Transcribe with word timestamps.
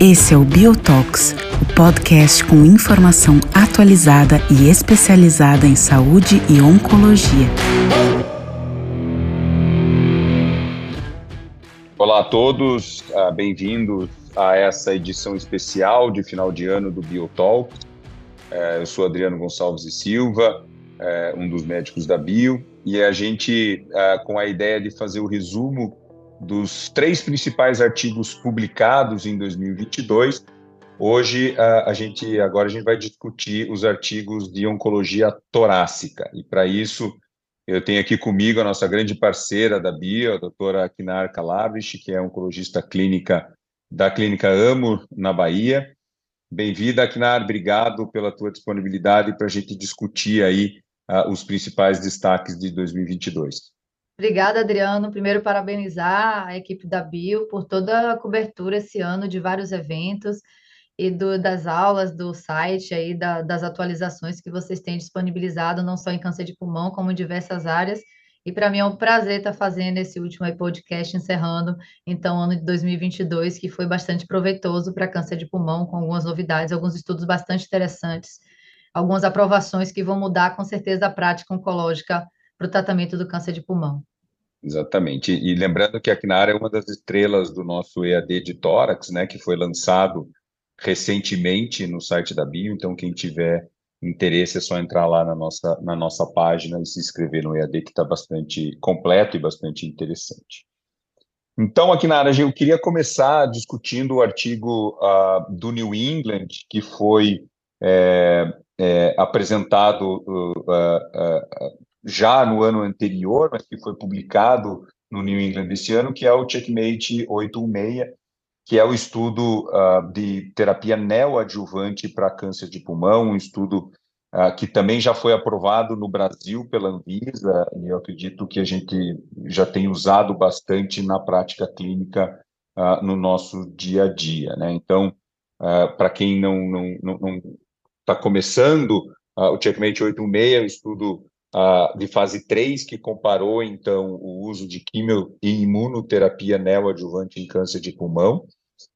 Esse 0.00 0.34
é 0.34 0.36
o 0.36 0.44
Biotox, 0.44 1.36
o 1.62 1.74
podcast 1.76 2.44
com 2.44 2.64
informação 2.64 3.38
atualizada 3.54 4.38
e 4.50 4.68
especializada 4.68 5.66
em 5.66 5.76
saúde 5.76 6.42
e 6.50 6.60
oncologia. 6.60 7.46
Olá 11.96 12.20
a 12.20 12.24
todos, 12.24 13.04
ah, 13.14 13.30
bem-vindos 13.30 14.10
a 14.34 14.56
essa 14.56 14.94
edição 14.94 15.36
especial 15.36 16.10
de 16.10 16.24
final 16.24 16.50
de 16.50 16.66
ano 16.66 16.90
do 16.90 17.02
Biotalk. 17.02 17.72
É, 18.50 18.78
eu 18.80 18.86
sou 18.86 19.06
Adriano 19.06 19.38
Gonçalves 19.38 19.84
e 19.84 19.92
Silva, 19.92 20.66
é, 20.98 21.34
um 21.36 21.48
dos 21.48 21.64
médicos 21.64 22.04
da 22.04 22.18
Bio, 22.18 22.64
e 22.86 23.02
a 23.02 23.10
gente, 23.10 23.84
ah, 23.92 24.22
com 24.24 24.38
a 24.38 24.46
ideia 24.46 24.80
de 24.80 24.96
fazer 24.96 25.18
o 25.18 25.26
resumo 25.26 25.98
dos 26.40 26.88
três 26.88 27.20
principais 27.20 27.80
artigos 27.80 28.32
publicados 28.34 29.26
em 29.26 29.36
2022. 29.36 30.44
Hoje 30.96 31.58
a, 31.58 31.90
a, 31.90 31.92
gente 31.92 32.40
agora 32.40 32.68
a 32.68 32.70
gente 32.70 32.84
vai 32.84 32.96
discutir 32.96 33.68
os 33.70 33.84
artigos 33.84 34.50
de 34.52 34.68
oncologia 34.68 35.34
torácica 35.50 36.30
e 36.32 36.44
para 36.44 36.64
isso 36.64 37.12
eu 37.66 37.84
tenho 37.84 38.00
aqui 38.00 38.16
comigo 38.16 38.60
a 38.60 38.64
nossa 38.64 38.86
grande 38.86 39.16
parceira 39.16 39.80
da 39.80 39.90
Bio, 39.90 40.34
a 40.34 40.38
doutora 40.38 40.88
Kinar 40.88 41.32
Calabrich, 41.32 41.98
que 41.98 42.12
é 42.12 42.20
oncologista 42.20 42.80
clínica 42.80 43.52
da 43.90 44.08
Clínica 44.08 44.48
Amo 44.48 45.04
na 45.10 45.32
Bahia. 45.32 45.92
Bem-vinda, 46.48 47.08
Kinar, 47.08 47.42
obrigado 47.42 48.08
pela 48.12 48.30
tua 48.30 48.52
disponibilidade 48.52 49.36
para 49.36 49.48
a 49.48 49.50
gente 49.50 49.76
discutir 49.76 50.44
aí 50.44 50.80
uh, 51.10 51.30
os 51.30 51.44
principais 51.44 52.00
destaques 52.00 52.58
de 52.58 52.70
2022. 52.70 53.72
Obrigada, 54.18 54.60
Adriano. 54.60 55.10
Primeiro, 55.10 55.42
parabenizar 55.42 56.46
a 56.46 56.56
equipe 56.56 56.86
da 56.86 57.02
Bio 57.02 57.48
por 57.48 57.64
toda 57.64 58.12
a 58.12 58.16
cobertura 58.16 58.78
esse 58.78 59.00
ano 59.00 59.28
de 59.28 59.38
vários 59.38 59.72
eventos 59.72 60.38
e 60.98 61.10
do, 61.10 61.38
das 61.38 61.66
aulas 61.66 62.16
do 62.16 62.32
site 62.32 62.94
aí, 62.94 63.14
da, 63.14 63.42
das 63.42 63.62
atualizações 63.62 64.40
que 64.40 64.50
vocês 64.50 64.80
têm 64.80 64.96
disponibilizado, 64.96 65.82
não 65.82 65.96
só 65.96 66.10
em 66.10 66.18
câncer 66.18 66.44
de 66.44 66.56
pulmão, 66.56 66.90
como 66.90 67.10
em 67.10 67.14
diversas 67.14 67.66
áreas. 67.66 68.00
E 68.46 68.52
para 68.52 68.70
mim 68.70 68.78
é 68.78 68.84
um 68.84 68.96
prazer 68.96 69.38
estar 69.38 69.52
fazendo 69.52 69.98
esse 69.98 70.20
último 70.20 70.56
podcast, 70.56 71.16
encerrando, 71.16 71.76
então, 72.06 72.38
ano 72.38 72.54
de 72.56 72.64
2022, 72.64 73.58
que 73.58 73.68
foi 73.68 73.86
bastante 73.86 74.24
proveitoso 74.24 74.94
para 74.94 75.08
câncer 75.08 75.36
de 75.36 75.46
pulmão, 75.46 75.84
com 75.84 75.96
algumas 75.96 76.24
novidades, 76.24 76.72
alguns 76.72 76.94
estudos 76.94 77.24
bastante 77.24 77.66
interessantes, 77.66 78.38
algumas 78.96 79.24
aprovações 79.24 79.92
que 79.92 80.02
vão 80.02 80.18
mudar, 80.18 80.56
com 80.56 80.64
certeza, 80.64 81.04
a 81.04 81.10
prática 81.10 81.52
oncológica 81.52 82.26
para 82.56 82.66
o 82.66 82.70
tratamento 82.70 83.18
do 83.18 83.28
câncer 83.28 83.52
de 83.52 83.60
pulmão. 83.60 84.02
Exatamente. 84.62 85.32
E 85.32 85.54
lembrando 85.54 86.00
que 86.00 86.10
a 86.10 86.18
CNAR 86.18 86.48
é 86.48 86.54
uma 86.54 86.70
das 86.70 86.88
estrelas 86.88 87.52
do 87.52 87.62
nosso 87.62 88.06
EAD 88.06 88.40
de 88.40 88.54
tórax, 88.54 89.10
né, 89.10 89.26
que 89.26 89.38
foi 89.38 89.54
lançado 89.54 90.26
recentemente 90.80 91.86
no 91.86 92.00
site 92.00 92.34
da 92.34 92.46
Bio, 92.46 92.72
então 92.72 92.96
quem 92.96 93.12
tiver 93.12 93.68
interesse 94.02 94.56
é 94.56 94.62
só 94.62 94.78
entrar 94.78 95.06
lá 95.06 95.26
na 95.26 95.34
nossa, 95.34 95.78
na 95.82 95.94
nossa 95.94 96.26
página 96.32 96.80
e 96.80 96.86
se 96.86 96.98
inscrever 96.98 97.44
no 97.44 97.54
EAD, 97.54 97.82
que 97.82 97.90
está 97.90 98.02
bastante 98.02 98.78
completo 98.80 99.36
e 99.36 99.40
bastante 99.40 99.86
interessante. 99.86 100.64
Então, 101.58 101.92
aqui 101.92 102.06
na 102.06 102.16
área, 102.16 102.40
eu 102.40 102.52
queria 102.52 102.78
começar 102.78 103.44
discutindo 103.46 104.16
o 104.16 104.22
artigo 104.22 104.98
uh, 105.02 105.54
do 105.54 105.70
New 105.70 105.94
England, 105.94 106.48
que 106.70 106.80
foi 106.80 107.44
é, 107.82 108.52
é, 108.78 109.14
apresentado 109.18 110.22
uh, 110.26 110.60
uh, 110.60 111.86
já 112.04 112.44
no 112.46 112.62
ano 112.62 112.82
anterior, 112.82 113.48
mas 113.52 113.66
que 113.66 113.78
foi 113.78 113.94
publicado 113.96 114.86
no 115.10 115.22
New 115.22 115.40
England 115.40 115.68
esse 115.72 115.94
ano, 115.94 116.12
que 116.12 116.26
é 116.26 116.32
o 116.32 116.48
Checkmate 116.48 117.26
816, 117.28 118.14
que 118.66 118.78
é 118.78 118.84
o 118.84 118.92
estudo 118.92 119.68
uh, 119.68 120.12
de 120.12 120.52
terapia 120.54 120.96
neoadjuvante 120.96 122.08
para 122.08 122.30
câncer 122.30 122.68
de 122.68 122.80
pulmão, 122.80 123.30
um 123.30 123.36
estudo 123.36 123.92
uh, 124.34 124.54
que 124.56 124.66
também 124.66 125.00
já 125.00 125.14
foi 125.14 125.32
aprovado 125.32 125.94
no 125.94 126.08
Brasil 126.08 126.68
pela 126.68 126.88
Anvisa, 126.88 127.66
e 127.76 127.88
eu 127.88 127.96
acredito 127.96 128.46
que 128.46 128.58
a 128.58 128.64
gente 128.64 128.96
já 129.44 129.64
tem 129.64 129.86
usado 129.86 130.34
bastante 130.34 131.00
na 131.00 131.20
prática 131.20 131.66
clínica 131.66 132.40
uh, 132.76 133.04
no 133.04 133.14
nosso 133.14 133.70
dia 133.76 134.04
a 134.04 134.12
dia. 134.12 134.56
Né? 134.56 134.72
Então, 134.72 135.14
para 135.96 136.10
quem 136.10 136.38
não 136.38 136.52
está 138.06 138.14
começando, 138.14 139.02
o 139.36 139.60
Checkmate 139.60 140.02
816 140.02 140.54
é 140.54 140.60
um 140.60 140.64
estudo 140.64 141.26
uh, 141.54 141.98
de 141.98 142.06
fase 142.06 142.46
3, 142.46 142.84
que 142.84 142.96
comparou, 142.96 143.62
então, 143.62 144.14
o 144.14 144.48
uso 144.48 144.68
de 144.68 144.80
quimio 144.80 145.36
e 145.42 145.62
imunoterapia 145.62 146.56
neoadjuvante 146.56 147.40
em 147.40 147.46
câncer 147.46 147.80
de 147.80 147.92
pulmão. 147.92 148.46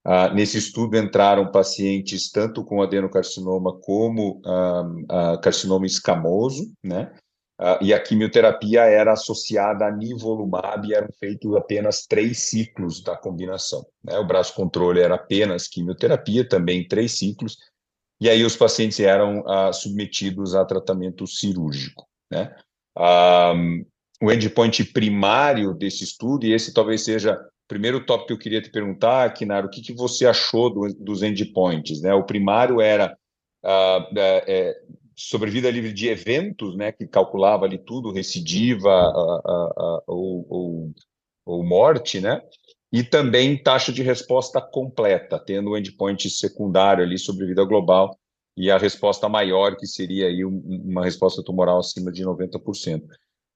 Uh, 0.07 0.33
nesse 0.35 0.59
estudo 0.59 0.97
entraram 0.97 1.51
pacientes 1.51 2.31
tanto 2.31 2.65
com 2.65 2.83
adenocarcinoma 2.83 3.79
como 3.81 4.41
uh, 4.45 5.41
carcinoma 5.43 5.87
escamoso, 5.87 6.73
né? 6.83 7.13
e 7.83 7.93
a 7.93 8.01
quimioterapia 8.03 8.85
era 8.85 9.13
associada 9.13 9.85
a 9.85 9.91
nivolumab 9.91 10.89
e 10.89 10.95
eram 10.95 11.11
feitos 11.19 11.55
apenas 11.55 12.07
três 12.07 12.39
ciclos 12.39 13.03
da 13.03 13.15
combinação. 13.15 13.85
Né? 14.03 14.19
O 14.19 14.27
braço 14.27 14.55
controle 14.55 14.99
era 14.99 15.17
apenas 15.17 15.69
quimioterapia, 15.69 16.49
também 16.49 16.89
três 16.89 17.19
ciclos, 17.19 17.59
e 18.21 18.29
aí 18.29 18.45
os 18.45 18.57
pacientes 18.57 19.01
eram 19.01 19.45
submetidos 19.73 20.55
a 20.55 20.65
tratamento 20.65 21.27
cirúrgico. 21.27 22.07
Né? 22.31 22.55
Um, 22.97 23.85
o 24.23 24.31
endpoint 24.31 24.85
primário 24.93 25.73
desse 25.75 26.05
estudo, 26.05 26.45
e 26.45 26.53
esse 26.53 26.75
talvez 26.75 27.03
seja 27.03 27.35
o 27.35 27.69
primeiro 27.69 28.05
tópico 28.05 28.29
que 28.29 28.33
eu 28.35 28.39
queria 28.39 28.63
te 28.63 28.71
perguntar, 28.71 29.33
Kinaro, 29.33 29.69
o 29.69 29.71
que, 29.71 29.81
que 29.81 29.95
você 29.95 30.27
achou 30.27 30.69
do, 30.69 30.95
dos 30.95 31.23
endpoints? 31.23 32.03
Né? 32.03 32.13
O 32.13 32.25
primário 32.25 32.81
era 32.81 33.17
uh, 33.65 34.19
é, 34.19 34.77
sobrevida 35.17 35.71
livre 35.71 35.93
de 35.93 36.09
eventos, 36.09 36.77
né, 36.77 36.93
que 36.93 37.07
calculava 37.07 37.65
ali 37.65 37.79
tudo, 37.79 38.13
recidiva 38.13 39.11
uh, 39.11 40.03
ou, 40.07 40.47
ou, 40.49 40.95
ou 41.47 41.65
morte, 41.65 42.21
né? 42.21 42.43
E 42.93 43.03
também 43.03 43.63
taxa 43.63 43.93
de 43.93 44.03
resposta 44.03 44.61
completa, 44.61 45.39
tendo 45.39 45.71
o 45.71 45.79
endpoint 45.79 46.29
secundário 46.29 47.05
ali 47.05 47.19
sobre 47.19 47.47
vida 47.47 47.65
global, 47.65 48.19
e 48.57 48.71
a 48.71 48.77
resposta 48.77 49.29
maior, 49.29 49.77
que 49.77 49.87
seria 49.87 50.27
aí 50.27 50.45
uma 50.45 51.05
resposta 51.05 51.43
tumoral 51.43 51.79
acima 51.79 52.11
de 52.11 52.25
90%. 52.25 53.03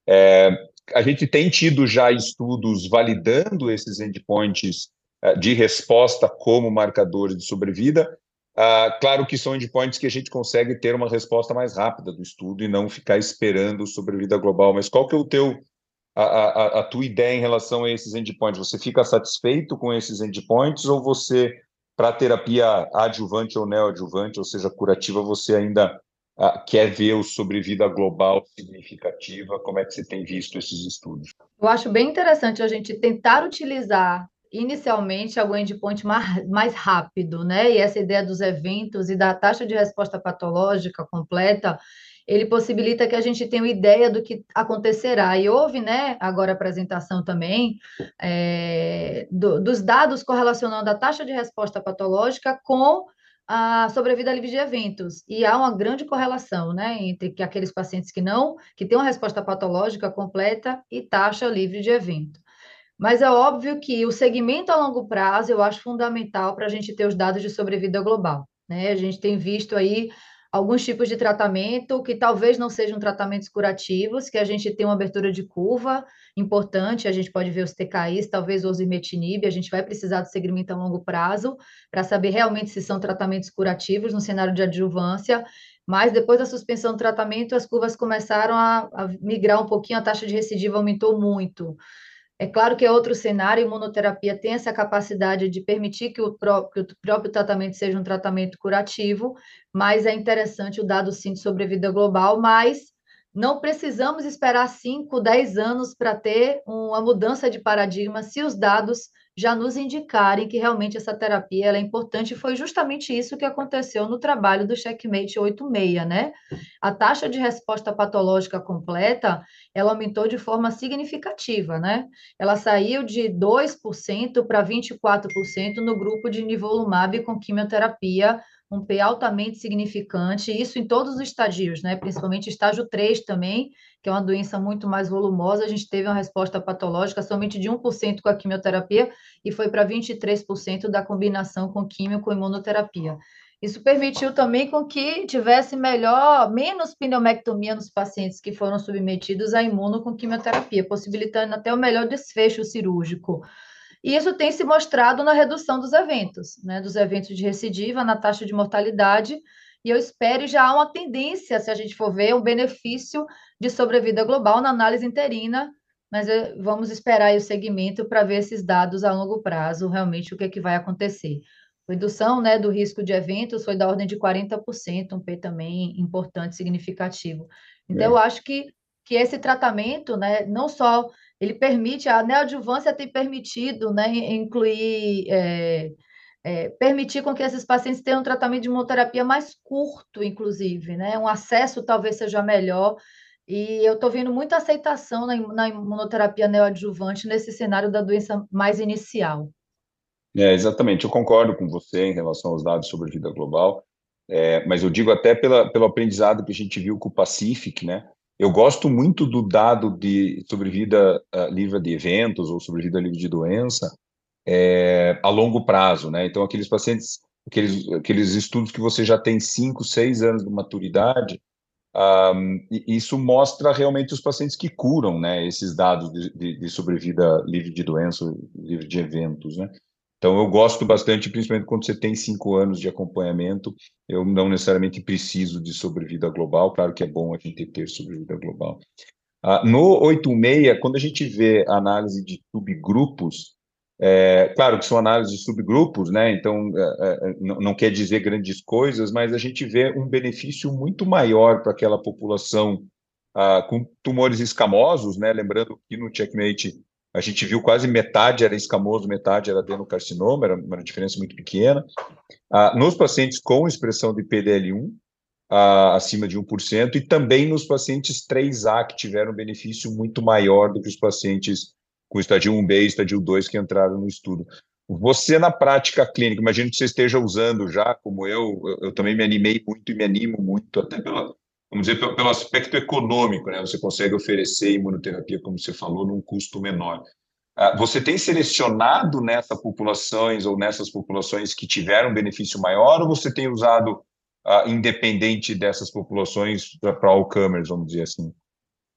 É, 0.09 0.50
a 0.94 1.03
gente 1.03 1.27
tem 1.27 1.49
tido 1.49 1.87
já 1.87 2.11
estudos 2.11 2.89
validando 2.89 3.71
esses 3.71 4.00
endpoints 4.00 4.89
uh, 5.25 5.39
de 5.39 5.55
resposta 5.55 6.28
como 6.28 6.71
marcadores 6.71 7.37
de 7.37 7.44
sobrevida. 7.44 8.19
Uh, 8.56 9.00
claro 9.00 9.27
que 9.27 9.37
são 9.37 9.56
endpoints 9.56 9.99
que 9.99 10.06
a 10.06 10.11
gente 10.11 10.31
consegue 10.31 10.78
ter 10.78 10.94
uma 10.94 11.09
resposta 11.09 11.53
mais 11.53 11.77
rápida 11.77 12.12
do 12.12 12.23
estudo 12.23 12.62
e 12.62 12.69
não 12.69 12.89
ficar 12.89 13.19
esperando 13.19 13.87
sobrevida 13.87 14.37
global. 14.37 14.73
Mas 14.73 14.89
qual 14.89 15.09
que 15.09 15.15
é 15.15 15.19
o 15.19 15.25
teu 15.25 15.59
a, 16.14 16.22
a, 16.22 16.80
a 16.80 16.82
tua 16.84 17.04
ideia 17.04 17.36
em 17.36 17.41
relação 17.41 17.84
a 17.84 17.91
esses 17.91 18.14
endpoints? 18.14 18.58
Você 18.58 18.78
fica 18.78 19.02
satisfeito 19.04 19.76
com 19.76 19.92
esses 19.92 20.20
endpoints 20.20 20.84
ou 20.84 21.02
você 21.02 21.52
para 21.97 22.12
terapia 22.12 22.88
adjuvante 22.94 23.58
ou 23.58 23.66
neoadjuvante, 23.66 24.38
ou 24.38 24.44
seja, 24.44 24.69
curativa, 24.69 25.22
você 25.22 25.54
ainda 25.54 26.00
uh, 26.36 26.64
quer 26.66 26.91
ver 26.91 27.14
o 27.14 27.22
sobrevida 27.22 27.86
global 27.88 28.44
significativa? 28.58 29.58
Como 29.60 29.78
é 29.78 29.84
que 29.84 29.92
você 29.92 30.04
tem 30.04 30.25
visto 30.25 30.58
esses 30.58 30.86
estudos? 30.86 31.34
Eu 31.60 31.69
acho 31.69 31.91
bem 31.91 32.08
interessante 32.08 32.62
a 32.62 32.69
gente 32.69 32.94
tentar 32.94 33.44
utilizar 33.44 34.28
inicialmente 34.52 35.38
algum 35.41 35.56
endpoint 35.56 36.06
mais, 36.06 36.48
mais 36.48 36.75
rápido, 36.75 37.44
né? 37.44 37.72
E 37.72 37.78
essa 37.78 37.98
ideia 37.98 38.25
dos 38.25 38.41
eventos 38.41 39.10
e 39.10 39.16
da 39.16 39.34
taxa 39.34 39.66
de 39.66 39.75
resposta 39.75 40.19
patológica 40.19 41.04
completa, 41.04 41.78
ele 42.27 42.47
possibilita 42.47 43.07
que 43.07 43.15
a 43.15 43.21
gente 43.21 43.47
tenha 43.47 43.62
uma 43.62 43.69
ideia 43.69 44.11
do 44.11 44.23
que 44.23 44.45
acontecerá. 44.55 45.37
E 45.39 45.49
houve, 45.49 45.81
né, 45.81 46.17
agora 46.21 46.53
a 46.53 46.55
apresentação 46.55 47.23
também, 47.23 47.79
é, 48.21 49.29
do, 49.31 49.61
dos 49.61 49.82
dados 49.82 50.23
correlacionando 50.23 50.88
a 50.88 50.94
taxa 50.94 51.25
de 51.25 51.32
resposta 51.32 51.82
patológica 51.82 52.59
com 52.65 53.05
a 53.47 53.88
sobrevida 53.91 54.32
livre 54.32 54.49
de 54.49 54.56
eventos. 54.56 55.23
E 55.29 55.44
há 55.44 55.56
uma 55.56 55.76
grande 55.76 56.06
correlação, 56.06 56.73
né, 56.73 56.97
entre 57.00 57.31
que 57.31 57.43
aqueles 57.43 57.73
pacientes 57.73 58.11
que 58.11 58.23
não, 58.23 58.56
que 58.77 58.87
têm 58.87 58.97
uma 58.97 59.05
resposta 59.05 59.43
patológica 59.43 60.11
completa 60.11 60.82
e 60.91 61.03
taxa 61.03 61.47
livre 61.47 61.81
de 61.81 61.91
evento. 61.91 62.41
Mas 62.99 63.20
é 63.20 63.31
óbvio 63.31 63.81
que 63.81 64.06
o 64.06 64.12
segmento 64.12 64.73
a 64.73 64.77
longo 64.77 65.06
prazo 65.06 65.53
eu 65.53 65.61
acho 65.61 65.82
fundamental 65.82 66.55
para 66.55 66.67
a 66.67 66.69
gente 66.69 66.94
ter 66.94 67.06
os 67.06 67.15
dados 67.15 67.43
de 67.43 67.50
sobrevida 67.50 68.00
global. 68.00 68.49
Né? 68.69 68.91
A 68.91 68.97
gente 68.97 69.20
tem 69.20 69.37
visto 69.37 69.77
aí 69.77 70.11
alguns 70.55 70.85
tipos 70.85 71.09
de 71.09 71.17
tratamento 71.17 72.01
que 72.01 72.15
talvez 72.15 72.56
não 72.56 72.71
sejam 72.71 73.01
tratamentos 73.01 73.49
curativos, 73.49 74.31
que 74.31 74.39
a 74.39 74.45
gente 74.45 74.71
tem 74.71 74.87
uma 74.87 74.93
abertura 74.93 75.33
de 75.33 75.43
curva 75.43 76.06
importante, 76.37 77.09
a 77.09 77.12
gente 77.12 77.33
pode 77.33 77.51
ver 77.51 77.65
os 77.65 77.73
TKIs, 77.73 78.29
talvez 78.31 78.65
o 78.65 78.69
osimetinib, 78.69 79.45
a 79.45 79.51
gente 79.51 79.69
vai 79.69 79.83
precisar 79.83 80.21
do 80.21 80.29
segmento 80.29 80.73
a 80.73 80.77
longo 80.77 81.01
prazo 81.01 81.56
para 81.91 82.05
saber 82.05 82.31
realmente 82.31 82.71
se 82.71 82.81
são 82.81 83.01
tratamentos 83.01 83.51
curativos 83.51 84.15
no 84.15 84.21
cenário 84.21 84.55
de 84.55 84.62
adjuvância, 84.62 85.45
mas 85.85 86.12
depois 86.12 86.39
da 86.39 86.47
suspensão 86.47 86.93
do 86.93 86.99
tratamento, 86.99 87.56
as 87.56 87.67
curvas 87.67 87.97
começaram 87.97 88.55
a, 88.55 88.89
a 88.95 89.09
migrar 89.21 89.61
um 89.61 89.67
pouquinho, 89.67 89.99
a 89.99 90.03
taxa 90.03 90.25
de 90.25 90.35
recidiva 90.35 90.77
aumentou 90.77 91.21
muito. 91.21 91.77
É 92.38 92.46
claro 92.48 92.76
que 92.76 92.84
é 92.84 92.90
outro 92.90 93.14
cenário, 93.14 93.62
a 93.62 93.66
imunoterapia 93.66 94.36
tem 94.36 94.54
essa 94.54 94.72
capacidade 94.72 95.48
de 95.48 95.60
permitir 95.60 96.10
que 96.10 96.20
o, 96.20 96.34
próprio, 96.34 96.84
que 96.84 96.92
o 96.92 96.96
próprio 97.00 97.31
tratamento 97.31 97.76
seja 97.76 97.98
um 97.98 98.02
tratamento 98.02 98.58
curativo, 98.58 99.34
mas 99.72 100.04
é 100.04 100.12
interessante 100.12 100.81
o 100.81 100.84
dado 100.84 101.12
sim 101.12 101.32
de 101.32 101.38
sobrevida 101.38 101.92
global, 101.92 102.40
mas 102.40 102.92
não 103.32 103.60
precisamos 103.60 104.25
esperar 104.25 104.69
5, 104.69 105.20
10 105.20 105.58
anos 105.58 105.94
para 105.94 106.16
ter 106.16 106.60
uma 106.66 107.00
mudança 107.00 107.48
de 107.48 107.60
paradigma 107.60 108.22
se 108.22 108.42
os 108.42 108.56
dados 108.56 109.10
já 109.36 109.54
nos 109.54 109.76
indicarem 109.76 110.46
que 110.46 110.58
realmente 110.58 110.96
essa 110.96 111.12
terapia 111.12 111.72
é 111.72 111.78
importante, 111.78 112.36
foi 112.36 112.54
justamente 112.54 113.16
isso 113.16 113.36
que 113.36 113.44
aconteceu 113.44 114.08
no 114.08 114.19
trabalho 114.19 114.66
do 114.66 114.76
Checkmate 114.76 115.38
86, 115.38 116.06
né? 116.06 116.32
A 116.81 116.92
taxa 116.92 117.28
de 117.28 117.38
resposta 117.38 117.92
patológica 117.92 118.60
completa, 118.60 119.44
ela 119.75 119.90
aumentou 119.90 120.28
de 120.28 120.38
forma 120.38 120.70
significativa, 120.70 121.78
né? 121.78 122.06
Ela 122.38 122.56
saiu 122.56 123.02
de 123.02 123.28
2% 123.28 124.46
para 124.46 124.64
24% 124.64 125.76
no 125.76 125.98
grupo 125.98 126.31
de 126.31 126.42
nivolumab 126.42 127.20
com 127.25 127.38
quimioterapia, 127.38 128.40
um 128.75 128.85
P 128.85 129.00
altamente 129.00 129.59
significante, 129.59 130.50
isso 130.50 130.79
em 130.79 130.87
todos 130.87 131.15
os 131.15 131.21
estadios, 131.21 131.82
né? 131.82 131.97
Principalmente 131.97 132.50
estágio 132.50 132.87
3 132.88 133.25
também, 133.25 133.71
que 134.03 134.09
é 134.09 134.12
uma 134.12 134.23
doença 134.23 134.59
muito 134.59 134.88
mais 134.88 135.09
volumosa, 135.09 135.65
a 135.65 135.69
gente 135.69 135.88
teve 135.88 136.09
uma 136.09 136.15
resposta 136.15 136.61
patológica 136.61 137.23
somente 137.23 137.59
de 137.59 137.71
1% 137.71 138.21
com 138.21 138.29
a 138.29 138.35
quimioterapia 138.35 139.11
e 139.44 139.50
foi 139.50 139.69
para 139.69 139.87
23% 139.87 140.88
da 140.88 141.03
combinação 141.03 141.73
com 141.73 141.87
quimio 141.87 142.21
com 142.21 142.32
imunoterapia. 142.32 143.17
Isso 143.62 143.82
permitiu 143.82 144.35
também 144.35 144.71
com 144.71 144.85
que 144.85 145.27
tivesse 145.27 145.75
melhor, 145.75 146.53
menos 146.53 146.94
pneumectomia 146.94 147.75
nos 147.75 147.88
pacientes 147.88 148.38
que 148.38 148.53
foram 148.53 148.79
submetidos 148.79 149.55
a 149.55 149.62
imuno 149.62 150.03
com 150.03 150.15
quimioterapia, 150.15 150.87
possibilitando 150.87 151.55
até 151.55 151.73
o 151.73 151.77
melhor 151.79 152.06
desfecho 152.06 152.62
cirúrgico. 152.62 153.43
E 154.05 154.15
isso 154.15 154.35
tem 154.35 154.53
se 154.53 154.62
mostrado 154.62 155.25
na 155.25 155.33
redução 155.33 155.81
dos 155.81 155.95
eventos, 155.95 156.62
né, 156.62 156.79
dos 156.79 156.95
eventos 156.95 157.35
de 157.35 157.43
recidiva, 157.43 158.05
na 158.05 158.15
taxa 158.15 158.45
de 158.45 158.53
mortalidade, 158.53 159.41
e 159.83 159.89
eu 159.89 159.97
espero, 159.97 160.47
já 160.47 160.67
há 160.67 160.75
uma 160.75 160.93
tendência, 160.93 161.59
se 161.59 161.71
a 161.71 161.75
gente 161.75 161.95
for 161.95 162.12
ver, 162.12 162.35
um 162.35 162.43
benefício 162.43 163.27
de 163.59 163.71
sobrevida 163.71 164.23
global 164.23 164.61
na 164.61 164.69
análise 164.69 165.06
interina, 165.06 165.73
mas 166.12 166.29
eh, 166.29 166.55
vamos 166.59 166.91
esperar 166.91 167.35
o 167.35 167.41
segmento 167.41 168.05
para 168.05 168.25
ver 168.25 168.37
esses 168.37 168.62
dados 168.62 169.05
a 169.05 169.12
longo 169.12 169.41
prazo, 169.41 169.89
realmente 169.89 170.35
o 170.35 170.37
que, 170.37 170.45
é 170.45 170.49
que 170.51 170.61
vai 170.61 170.75
acontecer. 170.75 171.41
Redução 171.89 172.43
né, 172.43 172.59
do 172.59 172.71
risco 172.71 173.03
de 173.03 173.12
eventos 173.12 173.65
foi 173.65 173.75
da 173.75 173.89
ordem 173.89 174.06
de 174.06 174.19
40%, 174.19 175.12
um 175.12 175.21
P 175.21 175.39
também 175.39 175.99
importante, 175.99 176.56
significativo. 176.56 177.47
Então, 177.89 178.05
é. 178.05 178.06
eu 178.06 178.19
acho 178.19 178.43
que, 178.43 178.67
que 179.05 179.15
esse 179.15 179.39
tratamento, 179.39 180.15
né, 180.17 180.45
não 180.47 180.69
só 180.69 181.09
ele 181.40 181.54
permite, 181.54 182.08
a 182.08 182.22
neoadjuvância 182.22 182.94
tem 182.94 183.10
permitido 183.10 183.92
né, 183.92 184.08
incluir 184.08 185.26
é, 185.31 185.90
é, 186.44 186.69
permitir 186.69 187.22
com 187.22 187.34
que 187.34 187.42
esses 187.42 187.64
pacientes 187.64 188.02
tenham 188.02 188.20
um 188.20 188.25
tratamento 188.25 188.62
de 188.62 188.69
imunoterapia 188.69 189.25
mais 189.25 189.56
curto, 189.64 190.22
inclusive, 190.22 190.94
né? 190.94 191.19
Um 191.19 191.26
acesso 191.26 191.82
talvez 191.82 192.16
seja 192.16 192.42
melhor. 192.42 192.96
E 193.48 193.86
eu 193.86 193.94
estou 193.94 194.10
vendo 194.10 194.32
muita 194.32 194.58
aceitação 194.58 195.26
na, 195.26 195.36
na 195.36 195.69
imunoterapia 195.70 196.46
neoadjuvante 196.46 197.26
nesse 197.26 197.50
cenário 197.50 197.90
da 197.90 198.02
doença 198.02 198.44
mais 198.52 198.78
inicial. 198.78 199.50
É, 200.36 200.52
exatamente, 200.52 201.04
eu 201.04 201.10
concordo 201.10 201.56
com 201.56 201.66
você 201.66 202.06
em 202.06 202.12
relação 202.12 202.50
aos 202.50 202.62
dados 202.62 202.88
sobre 202.88 203.10
vida 203.10 203.31
global, 203.31 203.84
é, 204.28 204.66
mas 204.66 204.82
eu 204.82 204.90
digo 204.90 205.10
até 205.10 205.34
pela, 205.34 205.70
pelo 205.70 205.84
aprendizado 205.84 206.44
que 206.44 206.52
a 206.52 206.54
gente 206.54 206.81
viu 206.81 206.98
com 206.98 207.08
o 207.08 207.12
Pacific, 207.12 207.86
né? 207.86 208.08
Eu 208.38 208.50
gosto 208.50 208.90
muito 208.90 209.26
do 209.26 209.42
dado 209.42 209.96
de 209.96 210.44
sobrevida 210.50 211.22
uh, 211.34 211.52
livre 211.52 211.81
de 211.81 211.92
eventos 211.92 212.50
ou 212.50 212.60
sobrevida 212.60 213.00
livre 213.00 213.19
de 213.19 213.28
doença, 213.28 213.96
é, 214.46 215.19
a 215.22 215.28
longo 215.31 215.64
prazo, 215.64 216.10
né? 216.10 216.26
Então, 216.26 216.42
aqueles 216.42 216.69
pacientes, 216.69 217.20
aqueles, 217.46 217.88
aqueles 217.92 218.34
estudos 218.34 218.70
que 218.70 218.81
você 218.81 219.04
já 219.04 219.16
tem 219.16 219.38
5, 219.40 219.84
6 219.84 220.22
anos 220.22 220.44
de 220.44 220.50
maturidade, 220.50 221.40
um, 221.96 222.66
isso 222.70 223.16
mostra 223.16 223.72
realmente 223.72 224.12
os 224.12 224.20
pacientes 224.20 224.56
que 224.56 224.69
curam, 224.69 225.20
né? 225.20 225.46
Esses 225.46 225.76
dados 225.76 226.12
de, 226.12 226.32
de, 226.34 226.58
de, 226.58 226.69
sobrevida 226.69 227.42
livre 227.46 227.72
de 227.72 227.84
doença, 227.84 228.25
livre 228.56 228.86
de 228.86 228.98
eventos, 228.98 229.56
né? 229.56 229.70
Então, 230.25 230.38
eu 230.38 230.49
gosto 230.49 230.87
bastante, 230.87 231.29
principalmente 231.29 231.67
quando 231.67 231.85
você 231.85 231.94
tem 231.94 232.15
cinco 232.15 232.56
anos 232.56 232.81
de 232.81 232.88
acompanhamento, 232.88 233.75
eu 234.09 234.25
não 234.25 234.49
necessariamente 234.49 235.03
preciso 235.03 235.62
de 235.62 235.75
sobrevida 235.75 236.31
global, 236.31 236.73
claro 236.73 236.94
que 236.94 237.05
é 237.05 237.06
bom 237.06 237.35
a 237.35 237.38
gente 237.38 237.67
ter 237.67 237.87
sobrevida 237.87 238.35
global. 238.35 238.81
Uh, 239.44 239.67
no 239.67 240.03
86, 240.03 240.81
quando 240.81 240.97
a 240.97 240.99
gente 240.99 241.26
vê 241.26 241.62
análise 241.69 242.25
de 242.25 242.41
subgrupos, 242.50 243.55
é, 244.00 244.50
claro 244.56 244.79
que 244.79 244.87
são 244.87 244.97
análises 244.97 245.35
de 245.37 245.44
subgrupos, 245.44 246.11
né? 246.11 246.32
Então 246.32 246.73
é, 246.75 247.06
é, 247.11 247.35
não, 247.38 247.56
não, 247.56 247.75
quer 247.75 247.91
dizer 247.91 248.20
grandes 248.20 248.62
coisas, 248.62 249.12
mas 249.12 249.31
a 249.35 249.38
gente 249.38 249.67
vê 249.67 249.93
um 249.93 250.09
benefício 250.09 250.73
muito 250.73 251.05
maior 251.05 251.62
para 251.62 251.73
aquela 251.73 252.00
população 252.00 252.82
ah, 253.35 253.61
com 253.69 253.87
tumores 254.03 254.41
escamosos, 254.41 255.19
né? 255.19 255.35
Lembrando 255.35 255.79
que 255.87 255.99
no 255.99 256.09
checkmate 256.11 256.82
a 257.14 257.20
gente 257.20 257.46
viu 257.46 257.62
quase 257.62 257.87
metade 257.87 258.44
era 258.44 258.56
escamoso, 258.56 259.06
metade 259.06 259.49
era 259.49 259.61
adenocarcinoma, 259.61 260.46
era 260.46 260.56
uma 260.56 260.82
diferença 260.82 261.16
muito 261.16 261.37
pequena. 261.37 261.84
Ah, 262.52 262.75
nos 262.76 262.96
pacientes 262.96 263.38
com 263.38 263.69
expressão 263.69 264.12
de 264.12 264.25
PDL1, 264.25 264.93
ah, 265.49 265.94
acima 265.94 266.26
de 266.26 266.37
1%, 266.37 266.96
e 266.96 267.00
também 267.00 267.49
nos 267.49 267.64
pacientes 267.64 268.26
3A, 268.26 268.84
que 268.88 268.96
tiveram 268.96 269.32
benefício 269.32 269.93
muito 269.93 270.20
maior 270.20 270.72
do 270.72 270.81
que 270.82 270.88
os 270.88 270.96
pacientes 270.96 271.72
com 272.08 272.19
estadio 272.19 272.52
1B 272.52 272.82
e 272.82 272.87
estadio 272.87 273.20
2 273.20 273.46
que 273.46 273.58
entraram 273.58 273.99
no 274.00 274.08
estudo. 274.08 274.44
Você, 274.88 275.38
na 275.38 275.52
prática 275.52 276.05
clínica, 276.05 276.43
imagino 276.43 276.69
que 276.69 276.76
você 276.76 276.84
esteja 276.84 277.19
usando 277.19 277.69
já, 277.69 277.94
como 277.94 278.26
eu, 278.26 278.60
eu, 278.64 278.88
eu 278.88 278.93
também 278.93 279.17
me 279.17 279.22
animei 279.22 279.62
muito 279.67 279.93
e 279.93 279.94
me 279.94 280.05
animo 280.05 280.43
muito, 280.43 280.81
até 280.81 281.00
pela, 281.00 281.32
vamos 281.75 281.88
dizer, 281.88 282.15
pelo, 282.15 282.31
aspecto 282.31 282.76
econômico, 282.76 283.50
né? 283.50 283.61
Você 283.61 283.79
consegue 283.79 284.15
oferecer 284.15 284.73
imunoterapia, 284.73 285.41
como 285.43 285.59
você 285.59 285.73
falou, 285.73 286.06
num 286.06 286.23
custo 286.23 286.61
menor. 286.61 287.03
Ah, 287.56 287.76
você 287.76 288.00
tem 288.00 288.17
selecionado 288.17 289.21
nessas 289.21 289.61
populações 289.61 290.47
ou 290.47 290.56
nessas 290.56 290.91
populações 290.91 291.53
que 291.53 291.67
tiveram 291.67 292.15
benefício 292.15 292.61
maior, 292.61 293.03
ou 293.03 293.09
você 293.09 293.32
tem 293.32 293.49
usado, 293.49 294.05
uh, 294.47 294.69
independente 294.69 295.53
dessas 295.55 295.91
populações, 295.91 296.79
para 296.81 297.11
all 297.11 297.29
comers, 297.29 297.69
vamos 297.69 297.88
dizer 297.88 298.03
assim? 298.03 298.32